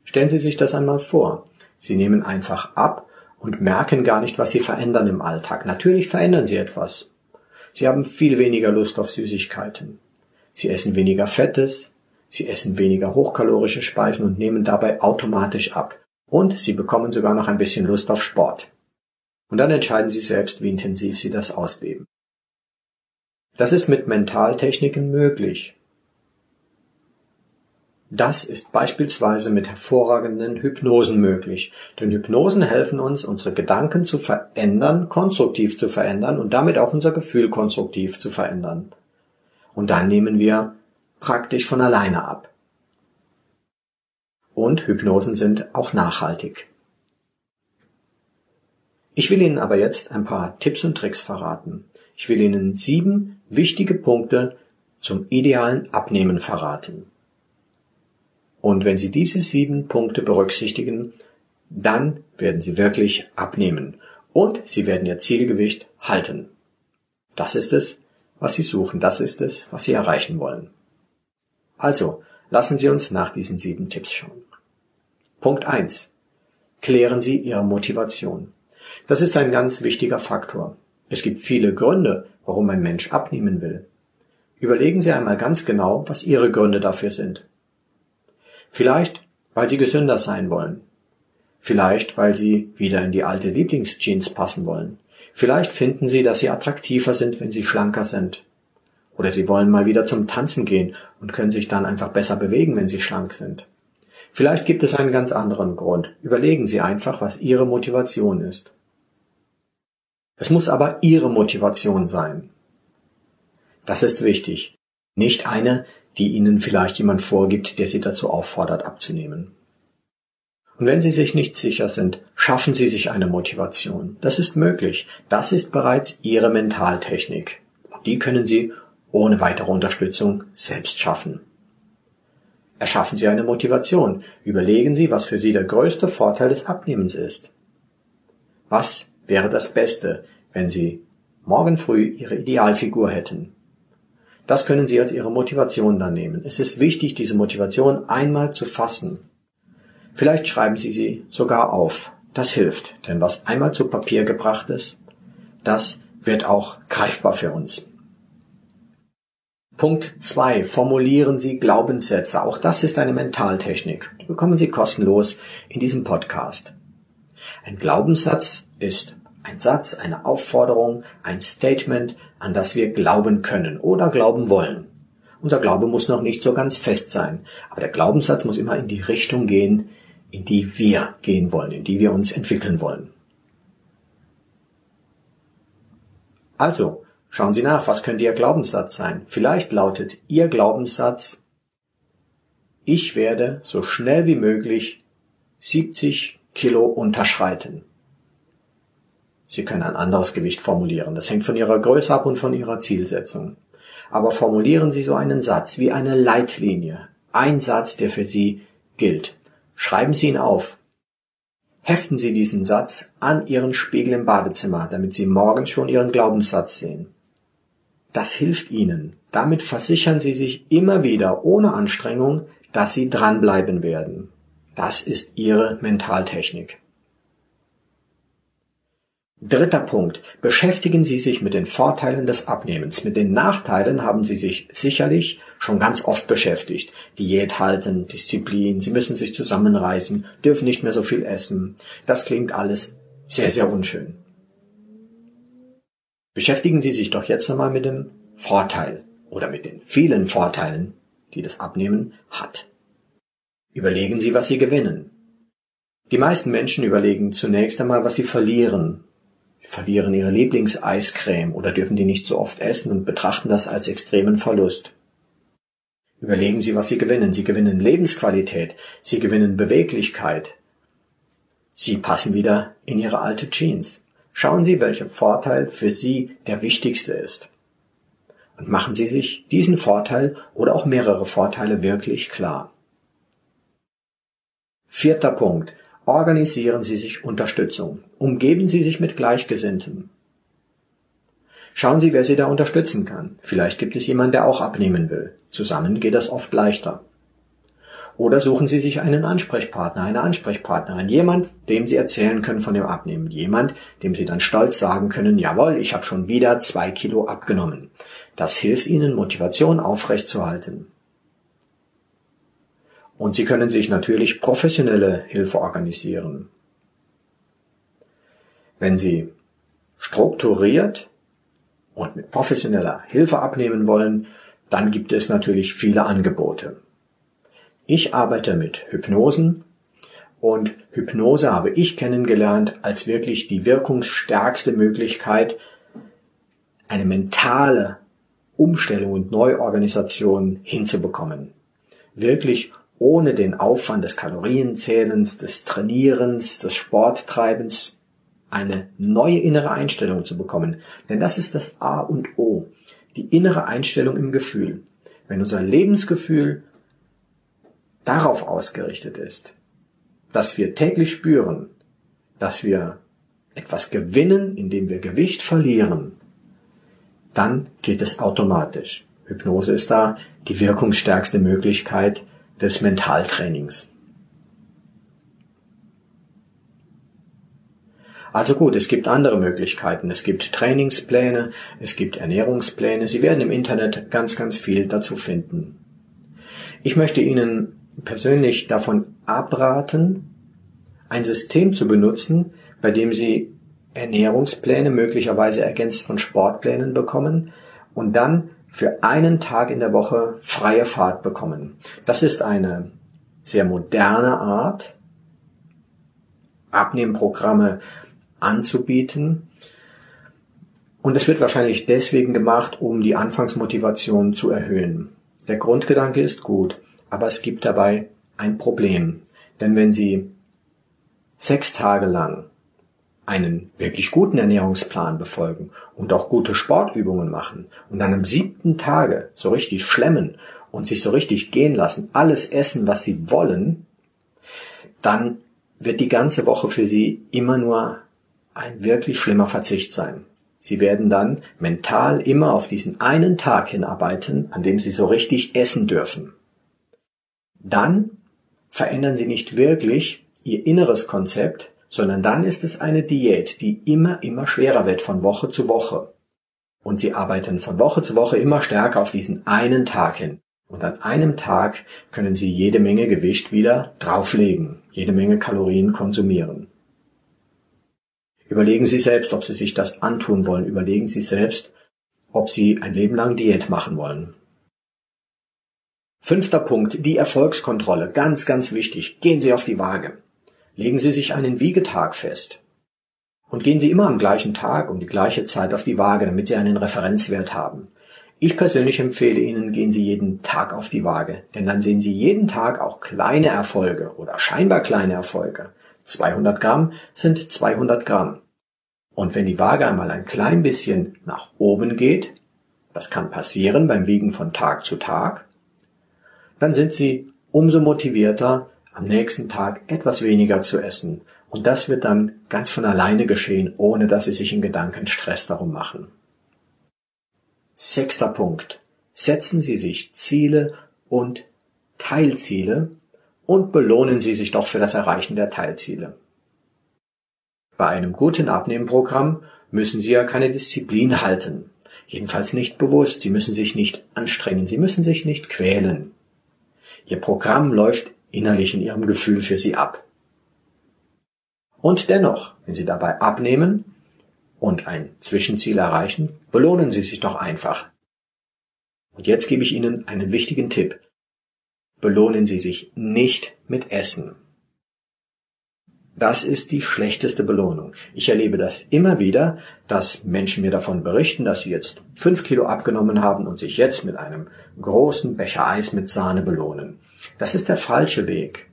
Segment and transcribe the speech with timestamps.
[0.04, 1.48] Stellen Sie sich das einmal vor.
[1.76, 3.06] Sie nehmen einfach ab
[3.38, 5.66] und merken gar nicht, was Sie verändern im Alltag.
[5.66, 7.10] Natürlich verändern Sie etwas.
[7.74, 9.98] Sie haben viel weniger Lust auf Süßigkeiten.
[10.54, 11.89] Sie essen weniger Fettes,
[12.30, 15.98] Sie essen weniger hochkalorische Speisen und nehmen dabei automatisch ab.
[16.30, 18.68] Und Sie bekommen sogar noch ein bisschen Lust auf Sport.
[19.50, 22.06] Und dann entscheiden Sie selbst, wie intensiv Sie das ausleben.
[23.56, 25.76] Das ist mit Mentaltechniken möglich.
[28.12, 35.08] Das ist beispielsweise mit hervorragenden Hypnosen möglich, denn Hypnosen helfen uns, unsere Gedanken zu verändern,
[35.08, 38.92] konstruktiv zu verändern und damit auch unser Gefühl konstruktiv zu verändern.
[39.74, 40.74] Und dann nehmen wir
[41.20, 42.52] praktisch von alleine ab.
[44.54, 46.66] Und Hypnosen sind auch nachhaltig.
[49.14, 51.84] Ich will Ihnen aber jetzt ein paar Tipps und Tricks verraten.
[52.16, 54.56] Ich will Ihnen sieben wichtige Punkte
[55.00, 57.06] zum idealen Abnehmen verraten.
[58.60, 61.14] Und wenn Sie diese sieben Punkte berücksichtigen,
[61.70, 63.96] dann werden Sie wirklich abnehmen
[64.32, 66.48] und Sie werden Ihr Zielgewicht halten.
[67.36, 67.98] Das ist es,
[68.38, 70.70] was Sie suchen, das ist es, was Sie erreichen wollen.
[71.80, 74.42] Also, lassen Sie uns nach diesen sieben Tipps schauen.
[75.40, 76.10] Punkt eins:
[76.82, 78.52] Klären Sie Ihre Motivation.
[79.06, 80.76] Das ist ein ganz wichtiger Faktor.
[81.08, 83.86] Es gibt viele Gründe, warum ein Mensch abnehmen will.
[84.58, 87.44] Überlegen Sie einmal ganz genau, was Ihre Gründe dafür sind.
[88.70, 89.22] Vielleicht,
[89.54, 90.82] weil sie gesünder sein wollen.
[91.60, 94.98] Vielleicht, weil sie wieder in die alte Lieblingsjeans passen wollen.
[95.34, 98.44] Vielleicht finden sie, dass sie attraktiver sind, wenn sie schlanker sind.
[99.20, 102.74] Oder sie wollen mal wieder zum Tanzen gehen und können sich dann einfach besser bewegen,
[102.74, 103.66] wenn sie schlank sind.
[104.32, 106.14] Vielleicht gibt es einen ganz anderen Grund.
[106.22, 108.72] Überlegen Sie einfach, was Ihre Motivation ist.
[110.36, 112.48] Es muss aber Ihre Motivation sein.
[113.84, 114.74] Das ist wichtig.
[115.16, 115.84] Nicht eine,
[116.16, 119.50] die Ihnen vielleicht jemand vorgibt, der Sie dazu auffordert, abzunehmen.
[120.78, 124.16] Und wenn Sie sich nicht sicher sind, schaffen Sie sich eine Motivation.
[124.22, 125.06] Das ist möglich.
[125.28, 127.60] Das ist bereits Ihre Mentaltechnik.
[128.06, 128.72] Die können Sie
[129.12, 131.40] ohne weitere Unterstützung selbst schaffen.
[132.78, 134.22] Erschaffen Sie eine Motivation.
[134.42, 137.50] Überlegen Sie, was für Sie der größte Vorteil des Abnehmens ist.
[138.70, 141.02] Was wäre das Beste, wenn Sie
[141.44, 143.52] morgen früh Ihre Idealfigur hätten?
[144.46, 146.42] Das können Sie als Ihre Motivation dann nehmen.
[146.44, 149.18] Es ist wichtig, diese Motivation einmal zu fassen.
[150.14, 152.12] Vielleicht schreiben Sie sie sogar auf.
[152.34, 154.98] Das hilft, denn was einmal zu Papier gebracht ist,
[155.64, 157.86] das wird auch greifbar für uns.
[159.80, 162.44] Punkt zwei: Formulieren Sie Glaubenssätze.
[162.44, 164.10] Auch das ist eine Mentaltechnik.
[164.20, 165.38] Die bekommen Sie kostenlos
[165.70, 166.74] in diesem Podcast.
[167.64, 174.10] Ein Glaubenssatz ist ein Satz, eine Aufforderung, ein Statement, an das wir glauben können oder
[174.10, 174.86] glauben wollen.
[175.40, 178.86] Unser Glaube muss noch nicht so ganz fest sein, aber der Glaubenssatz muss immer in
[178.86, 179.88] die Richtung gehen,
[180.30, 183.08] in die wir gehen wollen, in die wir uns entwickeln wollen.
[186.58, 186.99] Also,
[187.30, 189.22] Schauen Sie nach, was könnte Ihr Glaubenssatz sein?
[189.26, 191.40] Vielleicht lautet Ihr Glaubenssatz,
[192.84, 195.04] ich werde so schnell wie möglich
[195.60, 197.84] 70 Kilo unterschreiten.
[199.46, 201.14] Sie können ein anderes Gewicht formulieren.
[201.14, 203.56] Das hängt von Ihrer Größe ab und von Ihrer Zielsetzung.
[204.10, 207.08] Aber formulieren Sie so einen Satz wie eine Leitlinie.
[207.32, 208.62] Ein Satz, der für Sie
[208.96, 209.36] gilt.
[209.76, 210.76] Schreiben Sie ihn auf.
[211.82, 216.78] Heften Sie diesen Satz an Ihren Spiegel im Badezimmer, damit Sie morgens schon Ihren Glaubenssatz
[216.78, 217.14] sehen.
[218.12, 219.14] Das hilft Ihnen.
[219.30, 224.28] Damit versichern Sie sich immer wieder ohne Anstrengung, dass Sie dranbleiben werden.
[224.74, 226.78] Das ist Ihre Mentaltechnik.
[229.42, 230.22] Dritter Punkt.
[230.42, 233.04] Beschäftigen Sie sich mit den Vorteilen des Abnehmens.
[233.04, 236.92] Mit den Nachteilen haben Sie sich sicherlich schon ganz oft beschäftigt.
[237.18, 241.76] Diät halten, Disziplin, Sie müssen sich zusammenreißen, dürfen nicht mehr so viel essen.
[242.04, 242.94] Das klingt alles
[243.28, 244.16] sehr, sehr unschön.
[246.34, 250.94] Beschäftigen Sie sich doch jetzt einmal mit dem Vorteil oder mit den vielen Vorteilen,
[251.34, 252.68] die das Abnehmen hat.
[253.72, 255.10] Überlegen Sie, was Sie gewinnen.
[256.10, 259.04] Die meisten Menschen überlegen zunächst einmal, was sie verlieren.
[259.60, 263.86] Sie verlieren ihre Lieblingseiscreme oder dürfen die nicht so oft essen und betrachten das als
[263.86, 264.92] extremen Verlust.
[266.20, 267.32] Überlegen Sie, was Sie gewinnen.
[267.32, 270.54] Sie gewinnen Lebensqualität, Sie gewinnen Beweglichkeit.
[271.74, 274.00] Sie passen wieder in Ihre alte Jeans.
[274.32, 277.48] Schauen Sie, welcher Vorteil für Sie der wichtigste ist.
[278.56, 282.72] Und machen Sie sich diesen Vorteil oder auch mehrere Vorteile wirklich klar.
[284.86, 285.72] Vierter Punkt.
[286.04, 288.00] Organisieren Sie sich Unterstützung.
[288.18, 290.10] Umgeben Sie sich mit Gleichgesinnten.
[291.74, 293.38] Schauen Sie, wer Sie da unterstützen kann.
[293.42, 295.34] Vielleicht gibt es jemanden, der auch abnehmen will.
[295.50, 297.04] Zusammen geht das oft leichter.
[298.16, 302.84] Oder suchen Sie sich einen Ansprechpartner, eine Ansprechpartnerin, jemand, dem Sie erzählen können von dem
[302.84, 307.26] Abnehmen, jemand, dem Sie dann stolz sagen können, jawohl, ich habe schon wieder zwei Kilo
[307.26, 307.90] abgenommen.
[308.36, 310.86] Das hilft Ihnen, Motivation aufrechtzuerhalten.
[313.16, 316.48] Und Sie können sich natürlich professionelle Hilfe organisieren.
[318.78, 319.28] Wenn Sie
[319.98, 321.08] strukturiert
[321.94, 324.26] und mit professioneller Hilfe abnehmen wollen,
[324.70, 326.76] dann gibt es natürlich viele Angebote.
[327.92, 329.64] Ich arbeite mit Hypnosen
[330.40, 335.58] und Hypnose habe ich kennengelernt als wirklich die wirkungsstärkste Möglichkeit,
[336.86, 337.96] eine mentale
[338.56, 341.50] Umstellung und Neuorganisation hinzubekommen.
[342.14, 347.98] Wirklich ohne den Aufwand des Kalorienzählens, des Trainierens, des Sporttreibens
[348.50, 350.76] eine neue innere Einstellung zu bekommen.
[351.08, 352.66] Denn das ist das A und O.
[353.16, 354.84] Die innere Einstellung im Gefühl.
[355.26, 356.62] Wenn unser Lebensgefühl
[358.10, 359.54] darauf ausgerichtet ist,
[360.32, 361.68] dass wir täglich spüren,
[362.40, 362.98] dass wir
[363.54, 366.12] etwas gewinnen, indem wir Gewicht verlieren,
[367.34, 369.06] dann geht es automatisch.
[369.26, 370.16] Hypnose ist da
[370.48, 372.26] die wirkungsstärkste Möglichkeit
[372.60, 373.88] des Mentaltrainings.
[378.32, 380.10] Also gut, es gibt andere Möglichkeiten.
[380.10, 383.06] Es gibt Trainingspläne, es gibt Ernährungspläne.
[383.06, 385.78] Sie werden im Internet ganz, ganz viel dazu finden.
[386.82, 390.34] Ich möchte Ihnen persönlich davon abraten,
[391.08, 393.52] ein System zu benutzen, bei dem Sie
[393.94, 397.52] Ernährungspläne möglicherweise ergänzt von Sportplänen bekommen
[397.94, 401.76] und dann für einen Tag in der Woche freie Fahrt bekommen.
[402.04, 402.92] Das ist eine
[403.42, 404.94] sehr moderne Art,
[406.70, 407.80] Abnehmprogramme
[408.38, 409.48] anzubieten.
[411.02, 415.08] Und es wird wahrscheinlich deswegen gemacht, um die Anfangsmotivation zu erhöhen.
[415.48, 416.80] Der Grundgedanke ist gut.
[417.10, 419.22] Aber es gibt dabei ein Problem.
[419.60, 420.30] Denn wenn Sie
[421.38, 422.44] sechs Tage lang
[423.26, 429.30] einen wirklich guten Ernährungsplan befolgen und auch gute Sportübungen machen und dann am siebten Tage
[429.34, 430.36] so richtig schlemmen
[430.72, 433.86] und sich so richtig gehen lassen, alles essen, was sie wollen,
[435.02, 435.38] dann
[435.78, 437.98] wird die ganze Woche für sie immer nur
[438.54, 440.24] ein wirklich schlimmer Verzicht sein.
[440.58, 445.54] Sie werden dann mental immer auf diesen einen Tag hinarbeiten, an dem sie so richtig
[445.54, 446.34] essen dürfen.
[447.62, 448.10] Dann
[448.68, 454.22] verändern sie nicht wirklich ihr inneres Konzept, sondern dann ist es eine Diät, die immer,
[454.22, 456.14] immer schwerer wird von Woche zu Woche.
[456.82, 460.40] Und sie arbeiten von Woche zu Woche immer stärker auf diesen einen Tag hin.
[460.70, 466.68] Und an einem Tag können Sie jede Menge Gewicht wieder drauflegen, jede Menge Kalorien konsumieren.
[468.48, 470.66] Überlegen Sie selbst, ob Sie sich das antun wollen.
[470.66, 471.72] Überlegen Sie selbst,
[472.32, 474.34] ob Sie ein Leben lang Diät machen wollen.
[476.20, 478.10] Fünfter Punkt, die Erfolgskontrolle.
[478.10, 479.20] Ganz, ganz wichtig.
[479.20, 480.18] Gehen Sie auf die Waage.
[480.76, 482.60] Legen Sie sich einen Wiegetag fest.
[483.48, 486.46] Und gehen Sie immer am gleichen Tag um die gleiche Zeit auf die Waage, damit
[486.46, 487.88] Sie einen Referenzwert haben.
[488.38, 492.12] Ich persönlich empfehle Ihnen, gehen Sie jeden Tag auf die Waage, denn dann sehen Sie
[492.12, 495.70] jeden Tag auch kleine Erfolge oder scheinbar kleine Erfolge.
[496.04, 498.40] 200 Gramm sind 200 Gramm.
[499.14, 502.32] Und wenn die Waage einmal ein klein bisschen nach oben geht,
[502.94, 505.44] das kann passieren beim Wiegen von Tag zu Tag,
[506.60, 511.22] dann sind Sie umso motivierter, am nächsten Tag etwas weniger zu essen.
[511.48, 515.48] Und das wird dann ganz von alleine geschehen, ohne dass Sie sich in Gedanken Stress
[515.48, 516.08] darum machen.
[517.74, 518.80] Sechster Punkt.
[519.14, 520.74] Setzen Sie sich Ziele
[521.08, 521.44] und
[521.98, 522.90] Teilziele
[523.46, 526.14] und belohnen Sie sich doch für das Erreichen der Teilziele.
[527.76, 531.70] Bei einem guten Abnehmprogramm müssen Sie ja keine Disziplin halten.
[532.06, 533.22] Jedenfalls nicht bewusst.
[533.22, 534.66] Sie müssen sich nicht anstrengen.
[534.66, 536.12] Sie müssen sich nicht quälen.
[537.06, 540.04] Ihr Programm läuft innerlich in Ihrem Gefühl für Sie ab.
[541.80, 543.84] Und dennoch, wenn Sie dabei abnehmen,
[544.60, 547.88] und ein Zwischenziel erreichen, belohnen Sie sich doch einfach.
[549.16, 551.00] Und jetzt gebe ich Ihnen einen wichtigen Tipp.
[552.00, 554.36] Belohnen Sie sich nicht mit Essen.
[556.20, 557.94] Das ist die schlechteste Belohnung.
[558.12, 559.56] Ich erlebe das immer wieder,
[559.88, 564.04] dass Menschen mir davon berichten, dass sie jetzt fünf Kilo abgenommen haben und sich jetzt
[564.04, 566.98] mit einem großen Becher Eis mit Sahne belohnen.
[567.38, 568.68] Das ist der falsche Weg.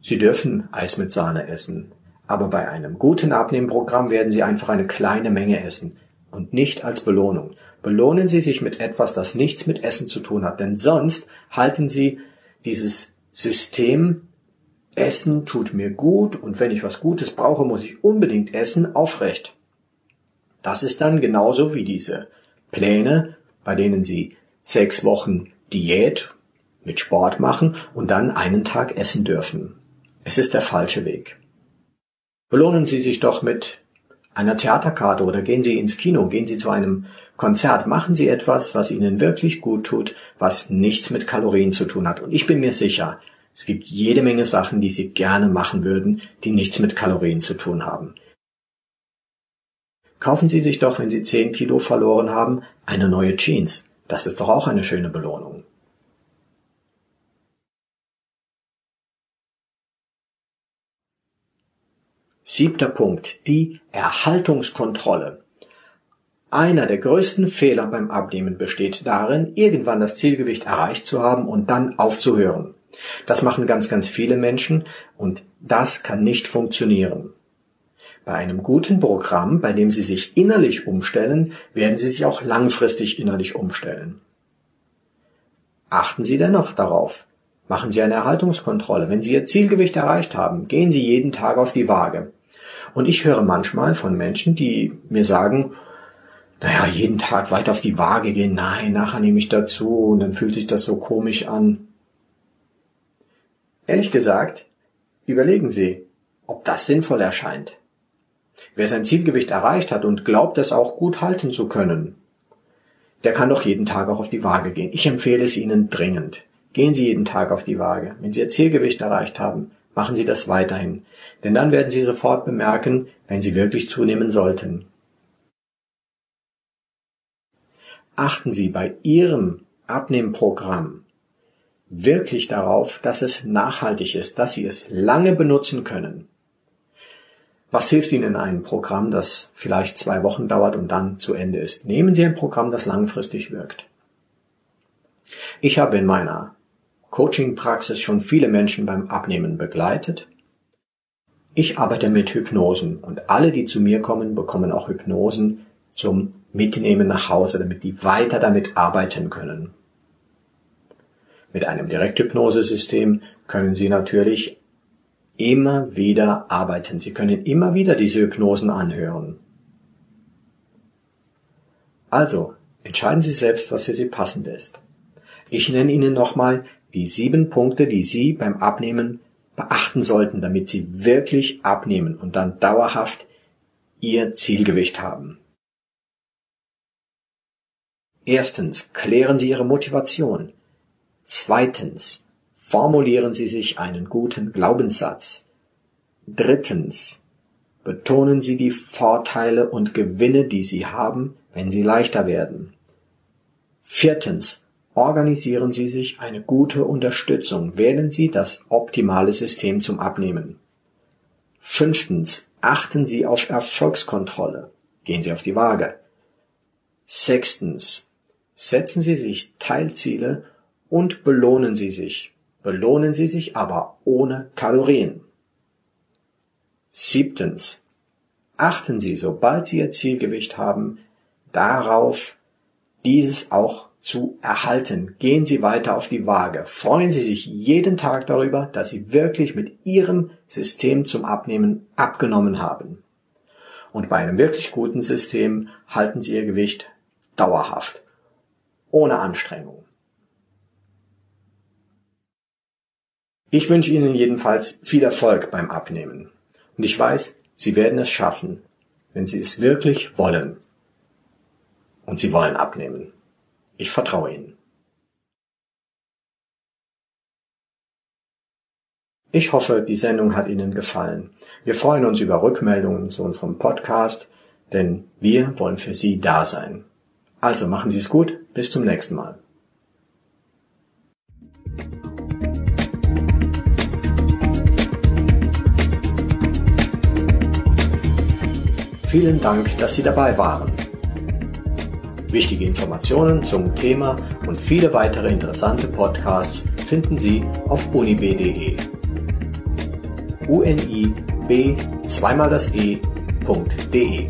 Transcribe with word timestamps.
Sie 0.00 0.16
dürfen 0.16 0.68
Eis 0.70 0.96
mit 0.96 1.10
Sahne 1.10 1.48
essen. 1.48 1.90
Aber 2.28 2.46
bei 2.46 2.68
einem 2.68 3.00
guten 3.00 3.32
Abnehmprogramm 3.32 4.10
werden 4.10 4.30
Sie 4.30 4.44
einfach 4.44 4.68
eine 4.68 4.86
kleine 4.86 5.30
Menge 5.32 5.64
essen 5.64 5.96
und 6.30 6.52
nicht 6.52 6.84
als 6.84 7.00
Belohnung. 7.00 7.56
Belohnen 7.82 8.28
Sie 8.28 8.40
sich 8.40 8.62
mit 8.62 8.78
etwas, 8.78 9.12
das 9.12 9.34
nichts 9.34 9.66
mit 9.66 9.82
Essen 9.82 10.06
zu 10.06 10.20
tun 10.20 10.44
hat, 10.44 10.60
denn 10.60 10.78
sonst 10.78 11.26
halten 11.50 11.88
Sie 11.88 12.20
dieses 12.64 13.10
System 13.32 14.28
Essen 14.94 15.46
tut 15.46 15.72
mir 15.72 15.90
gut 15.90 16.36
und 16.36 16.60
wenn 16.60 16.70
ich 16.70 16.82
was 16.82 17.00
Gutes 17.00 17.30
brauche, 17.30 17.64
muss 17.64 17.84
ich 17.84 18.04
unbedingt 18.04 18.54
essen 18.54 18.94
aufrecht. 18.94 19.54
Das 20.62 20.82
ist 20.82 21.00
dann 21.00 21.20
genauso 21.20 21.74
wie 21.74 21.84
diese 21.84 22.28
Pläne, 22.70 23.36
bei 23.64 23.74
denen 23.74 24.04
Sie 24.04 24.36
sechs 24.64 25.04
Wochen 25.04 25.48
Diät 25.72 26.34
mit 26.84 27.00
Sport 27.00 27.40
machen 27.40 27.76
und 27.94 28.10
dann 28.10 28.30
einen 28.30 28.64
Tag 28.64 28.96
essen 28.96 29.24
dürfen. 29.24 29.74
Es 30.24 30.38
ist 30.38 30.54
der 30.54 30.60
falsche 30.60 31.04
Weg. 31.04 31.38
Belohnen 32.50 32.86
Sie 32.86 33.00
sich 33.00 33.18
doch 33.20 33.42
mit 33.42 33.78
einer 34.34 34.56
Theaterkarte 34.56 35.24
oder 35.24 35.42
gehen 35.42 35.62
Sie 35.62 35.78
ins 35.78 35.96
Kino, 35.96 36.26
gehen 36.28 36.46
Sie 36.46 36.58
zu 36.58 36.70
einem 36.70 37.06
Konzert, 37.36 37.86
machen 37.86 38.14
Sie 38.14 38.28
etwas, 38.28 38.74
was 38.74 38.90
Ihnen 38.90 39.20
wirklich 39.20 39.60
gut 39.60 39.84
tut, 39.84 40.14
was 40.38 40.70
nichts 40.70 41.10
mit 41.10 41.26
Kalorien 41.26 41.72
zu 41.72 41.86
tun 41.86 42.08
hat. 42.08 42.20
Und 42.20 42.32
ich 42.32 42.46
bin 42.46 42.60
mir 42.60 42.72
sicher, 42.72 43.18
es 43.54 43.66
gibt 43.66 43.86
jede 43.86 44.22
Menge 44.22 44.46
Sachen, 44.46 44.80
die 44.80 44.90
Sie 44.90 45.10
gerne 45.10 45.48
machen 45.48 45.84
würden, 45.84 46.22
die 46.44 46.52
nichts 46.52 46.78
mit 46.78 46.96
Kalorien 46.96 47.40
zu 47.40 47.54
tun 47.54 47.84
haben. 47.84 48.14
Kaufen 50.20 50.48
Sie 50.48 50.60
sich 50.60 50.78
doch, 50.78 50.98
wenn 50.98 51.10
Sie 51.10 51.22
10 51.22 51.52
Kilo 51.52 51.78
verloren 51.78 52.30
haben, 52.30 52.62
eine 52.86 53.08
neue 53.08 53.36
Jeans. 53.36 53.84
Das 54.08 54.26
ist 54.26 54.40
doch 54.40 54.48
auch 54.48 54.68
eine 54.68 54.84
schöne 54.84 55.08
Belohnung. 55.08 55.64
Siebter 62.44 62.88
Punkt, 62.88 63.46
die 63.46 63.80
Erhaltungskontrolle. 63.92 65.42
Einer 66.50 66.86
der 66.86 66.98
größten 66.98 67.48
Fehler 67.48 67.86
beim 67.86 68.10
Abnehmen 68.10 68.58
besteht 68.58 69.06
darin, 69.06 69.52
irgendwann 69.54 70.00
das 70.00 70.16
Zielgewicht 70.16 70.64
erreicht 70.64 71.06
zu 71.06 71.22
haben 71.22 71.48
und 71.48 71.70
dann 71.70 71.98
aufzuhören. 71.98 72.74
Das 73.26 73.42
machen 73.42 73.66
ganz, 73.66 73.88
ganz 73.88 74.08
viele 74.08 74.36
Menschen 74.36 74.84
und 75.16 75.42
das 75.60 76.02
kann 76.02 76.22
nicht 76.22 76.48
funktionieren. 76.48 77.30
Bei 78.24 78.34
einem 78.34 78.62
guten 78.62 79.00
Programm, 79.00 79.60
bei 79.60 79.72
dem 79.72 79.90
Sie 79.90 80.02
sich 80.02 80.36
innerlich 80.36 80.86
umstellen, 80.86 81.52
werden 81.74 81.98
Sie 81.98 82.10
sich 82.10 82.24
auch 82.24 82.42
langfristig 82.42 83.18
innerlich 83.18 83.56
umstellen. 83.56 84.20
Achten 85.90 86.24
Sie 86.24 86.38
dennoch 86.38 86.72
darauf. 86.72 87.26
Machen 87.68 87.90
Sie 87.90 88.02
eine 88.02 88.14
Erhaltungskontrolle. 88.14 89.08
Wenn 89.08 89.22
Sie 89.22 89.32
Ihr 89.32 89.46
Zielgewicht 89.46 89.96
erreicht 89.96 90.36
haben, 90.36 90.68
gehen 90.68 90.92
Sie 90.92 91.04
jeden 91.04 91.32
Tag 91.32 91.58
auf 91.58 91.72
die 91.72 91.88
Waage. 91.88 92.32
Und 92.94 93.08
ich 93.08 93.24
höre 93.24 93.42
manchmal 93.42 93.94
von 93.94 94.16
Menschen, 94.16 94.54
die 94.54 94.92
mir 95.08 95.24
sagen, 95.24 95.72
naja, 96.60 96.86
jeden 96.86 97.18
Tag 97.18 97.50
weiter 97.50 97.72
auf 97.72 97.80
die 97.80 97.98
Waage 97.98 98.32
gehen, 98.32 98.54
nein, 98.54 98.92
nachher 98.92 99.20
nehme 99.20 99.38
ich 99.38 99.48
dazu 99.48 100.10
und 100.10 100.20
dann 100.20 100.32
fühlt 100.32 100.54
sich 100.54 100.66
das 100.66 100.84
so 100.84 100.96
komisch 100.96 101.48
an. 101.48 101.88
Ehrlich 103.86 104.10
gesagt, 104.10 104.66
überlegen 105.26 105.70
Sie, 105.70 106.06
ob 106.46 106.64
das 106.64 106.86
sinnvoll 106.86 107.20
erscheint. 107.20 107.76
Wer 108.74 108.88
sein 108.88 109.04
Zielgewicht 109.04 109.50
erreicht 109.50 109.92
hat 109.92 110.04
und 110.04 110.24
glaubt, 110.24 110.58
es 110.58 110.72
auch 110.72 110.96
gut 110.96 111.20
halten 111.20 111.50
zu 111.50 111.68
können, 111.68 112.16
der 113.24 113.32
kann 113.32 113.48
doch 113.48 113.62
jeden 113.62 113.86
Tag 113.86 114.08
auch 114.08 114.18
auf 114.18 114.30
die 114.30 114.42
Waage 114.42 114.72
gehen. 114.72 114.90
Ich 114.92 115.06
empfehle 115.06 115.44
es 115.44 115.56
Ihnen 115.56 115.90
dringend. 115.90 116.44
Gehen 116.72 116.94
Sie 116.94 117.06
jeden 117.06 117.24
Tag 117.24 117.52
auf 117.52 117.64
die 117.64 117.78
Waage. 117.78 118.16
Wenn 118.20 118.32
Sie 118.32 118.40
Ihr 118.40 118.48
Zielgewicht 118.48 119.00
erreicht 119.00 119.38
haben, 119.38 119.70
Machen 119.94 120.16
Sie 120.16 120.24
das 120.24 120.48
weiterhin, 120.48 121.04
denn 121.44 121.52
dann 121.54 121.70
werden 121.70 121.90
Sie 121.90 122.02
sofort 122.02 122.44
bemerken, 122.44 123.08
wenn 123.28 123.42
Sie 123.42 123.54
wirklich 123.54 123.90
zunehmen 123.90 124.30
sollten. 124.30 124.86
Achten 128.16 128.52
Sie 128.52 128.68
bei 128.68 128.94
Ihrem 129.02 129.60
Abnehmprogramm 129.86 131.04
wirklich 131.92 132.48
darauf, 132.48 132.98
dass 133.00 133.22
es 133.22 133.44
nachhaltig 133.44 134.14
ist, 134.14 134.38
dass 134.38 134.54
Sie 134.54 134.66
es 134.66 134.88
lange 134.90 135.36
benutzen 135.36 135.84
können. 135.84 136.26
Was 137.70 137.90
hilft 137.90 138.12
Ihnen 138.12 138.24
in 138.24 138.36
einem 138.36 138.62
Programm, 138.62 139.10
das 139.10 139.50
vielleicht 139.54 139.98
zwei 139.98 140.22
Wochen 140.22 140.48
dauert 140.48 140.74
und 140.74 140.88
dann 140.88 141.18
zu 141.18 141.34
Ende 141.34 141.58
ist? 141.58 141.84
Nehmen 141.84 142.14
Sie 142.14 142.24
ein 142.24 142.34
Programm, 142.34 142.70
das 142.70 142.86
langfristig 142.86 143.50
wirkt. 143.50 143.86
Ich 145.60 145.78
habe 145.78 145.98
in 145.98 146.06
meiner 146.06 146.54
Coaching-Praxis 147.10 148.00
schon 148.00 148.20
viele 148.20 148.48
Menschen 148.48 148.86
beim 148.86 149.08
Abnehmen 149.08 149.58
begleitet. 149.58 150.28
Ich 151.54 151.78
arbeite 151.78 152.08
mit 152.08 152.32
Hypnosen 152.32 152.98
und 152.98 153.28
alle, 153.28 153.52
die 153.52 153.66
zu 153.66 153.80
mir 153.80 154.00
kommen, 154.00 154.34
bekommen 154.34 154.72
auch 154.72 154.88
Hypnosen 154.88 155.66
zum 155.92 156.32
Mitnehmen 156.54 157.06
nach 157.06 157.28
Hause, 157.28 157.58
damit 157.58 157.82
die 157.82 158.02
weiter 158.02 158.38
damit 158.38 158.76
arbeiten 158.76 159.28
können. 159.28 159.74
Mit 161.52 161.66
einem 161.66 161.88
Direkthypnosesystem 161.88 163.22
können 163.46 163.74
Sie 163.74 163.88
natürlich 163.88 164.58
immer 165.36 165.94
wieder 165.94 166.50
arbeiten. 166.50 167.00
Sie 167.00 167.12
können 167.12 167.44
immer 167.44 167.74
wieder 167.74 167.94
diese 167.94 168.20
Hypnosen 168.20 168.70
anhören. 168.70 169.38
Also, 172.10 172.54
entscheiden 172.84 173.22
Sie 173.22 173.32
selbst, 173.32 173.72
was 173.72 173.84
für 173.84 173.94
Sie 173.94 174.06
passend 174.06 174.46
ist. 174.46 174.80
Ich 175.50 175.68
nenne 175.68 175.92
Ihnen 175.92 176.12
nochmal 176.12 176.64
die 176.94 177.06
sieben 177.06 177.50
Punkte, 177.50 177.86
die 177.86 178.02
Sie 178.02 178.32
beim 178.32 178.58
Abnehmen 178.58 179.20
beachten 179.56 180.02
sollten, 180.02 180.40
damit 180.40 180.68
Sie 180.68 180.86
wirklich 181.04 181.64
abnehmen 181.64 182.16
und 182.16 182.36
dann 182.36 182.58
dauerhaft 182.60 183.26
Ihr 184.00 184.34
Zielgewicht 184.34 185.00
haben. 185.00 185.38
Erstens, 188.24 188.90
klären 188.92 189.38
Sie 189.38 189.48
Ihre 189.48 189.64
Motivation. 189.64 190.52
Zweitens, 191.34 192.24
formulieren 192.58 193.32
Sie 193.32 193.48
sich 193.48 193.78
einen 193.78 194.10
guten 194.10 194.52
Glaubenssatz. 194.52 195.46
Drittens, 196.26 197.22
betonen 197.84 198.42
Sie 198.42 198.58
die 198.58 198.70
Vorteile 198.70 199.70
und 199.70 199.94
Gewinne, 199.94 200.44
die 200.44 200.62
Sie 200.62 200.84
haben, 200.84 201.34
wenn 201.54 201.70
Sie 201.70 201.80
leichter 201.80 202.26
werden. 202.26 202.74
Viertens, 203.82 204.62
Organisieren 204.92 205.72
Sie 205.72 205.88
sich 205.88 206.20
eine 206.20 206.42
gute 206.42 206.84
Unterstützung. 206.84 207.78
Wählen 207.78 208.10
Sie 208.10 208.30
das 208.30 208.66
optimale 208.68 209.32
System 209.32 209.80
zum 209.80 210.00
Abnehmen. 210.00 210.58
Fünftens. 211.60 212.44
Achten 212.60 213.06
Sie 213.06 213.24
auf 213.24 213.48
Erfolgskontrolle. 213.48 214.70
Gehen 215.04 215.22
Sie 215.22 215.32
auf 215.32 215.42
die 215.42 215.56
Waage. 215.56 215.98
Sechstens. 217.06 218.06
Setzen 218.54 219.00
Sie 219.00 219.14
sich 219.14 219.54
Teilziele 219.58 220.44
und 220.92 221.24
belohnen 221.24 221.74
Sie 221.74 221.90
sich. 221.90 222.34
Belohnen 222.62 223.14
Sie 223.14 223.26
sich 223.26 223.56
aber 223.56 223.96
ohne 224.04 224.50
Kalorien. 224.56 225.22
Siebtens. 226.90 227.80
Achten 228.58 229.00
Sie, 229.00 229.16
sobald 229.16 229.66
Sie 229.66 229.78
Ihr 229.78 229.90
Zielgewicht 229.90 230.58
haben, 230.58 230.98
darauf, 231.50 232.36
dieses 233.06 233.52
auch 233.52 233.88
zu 234.02 234.38
erhalten. 234.42 235.16
Gehen 235.18 235.46
Sie 235.46 235.62
weiter 235.62 235.96
auf 235.96 236.08
die 236.08 236.26
Waage. 236.26 236.66
Freuen 236.66 237.10
Sie 237.10 237.22
sich 237.22 237.46
jeden 237.46 237.96
Tag 237.96 238.26
darüber, 238.26 238.68
dass 238.74 238.90
Sie 238.90 239.14
wirklich 239.14 239.54
mit 239.54 239.78
Ihrem 239.84 240.32
System 240.46 241.06
zum 241.06 241.24
Abnehmen 241.24 241.86
abgenommen 241.96 242.60
haben. 242.60 243.02
Und 243.94 244.10
bei 244.10 244.16
einem 244.16 244.36
wirklich 244.36 244.72
guten 244.72 245.00
System 245.00 245.70
halten 245.88 246.20
Sie 246.20 246.34
Ihr 246.34 246.44
Gewicht 246.44 246.90
dauerhaft, 247.36 248.02
ohne 248.90 249.18
Anstrengung. 249.20 249.81
Ich 253.54 253.68
wünsche 253.68 253.92
Ihnen 253.92 254.14
jedenfalls 254.14 254.78
viel 254.82 255.02
Erfolg 255.02 255.50
beim 255.50 255.70
Abnehmen. 255.70 256.30
Und 256.78 256.84
ich 256.84 256.98
weiß, 256.98 257.36
Sie 257.54 257.76
werden 257.76 257.98
es 257.98 258.08
schaffen, 258.08 258.62
wenn 259.12 259.26
Sie 259.26 259.42
es 259.42 259.60
wirklich 259.60 260.16
wollen. 260.16 260.56
Und 262.06 262.18
Sie 262.18 262.32
wollen 262.32 262.56
abnehmen. 262.56 263.12
Ich 263.76 263.90
vertraue 263.90 264.32
Ihnen. 264.32 264.56
Ich 269.32 269.52
hoffe, 269.52 269.82
die 269.86 269.96
Sendung 269.96 270.34
hat 270.34 270.48
Ihnen 270.48 270.72
gefallen. 270.72 271.28
Wir 271.62 271.74
freuen 271.74 272.06
uns 272.06 272.20
über 272.20 272.42
Rückmeldungen 272.42 273.10
zu 273.10 273.22
unserem 273.22 273.58
Podcast, 273.58 274.28
denn 274.72 275.04
wir 275.20 275.58
wollen 275.58 275.76
für 275.76 275.94
Sie 275.94 276.20
da 276.20 276.46
sein. 276.46 276.86
Also 277.42 277.68
machen 277.68 277.90
Sie 277.90 277.98
es 277.98 278.08
gut, 278.08 278.38
bis 278.54 278.70
zum 278.70 278.86
nächsten 278.86 279.14
Mal. 279.14 279.38
Vielen 289.12 289.42
Dank, 289.42 289.76
dass 289.76 289.96
Sie 289.96 290.02
dabei 290.02 290.38
waren. 290.38 290.72
Wichtige 292.28 292.64
Informationen 292.64 293.44
zum 293.44 293.74
Thema 293.74 294.16
und 294.46 294.58
viele 294.58 294.94
weitere 294.94 295.28
interessante 295.28 295.86
Podcasts 295.86 296.64
finden 296.86 297.18
Sie 297.18 297.44
auf 297.68 297.94
unib.de. 297.94 298.74
unib 300.48 301.14
2 302.08 302.34
mal 302.34 302.48
das 302.48 302.74
e.de 302.74 304.28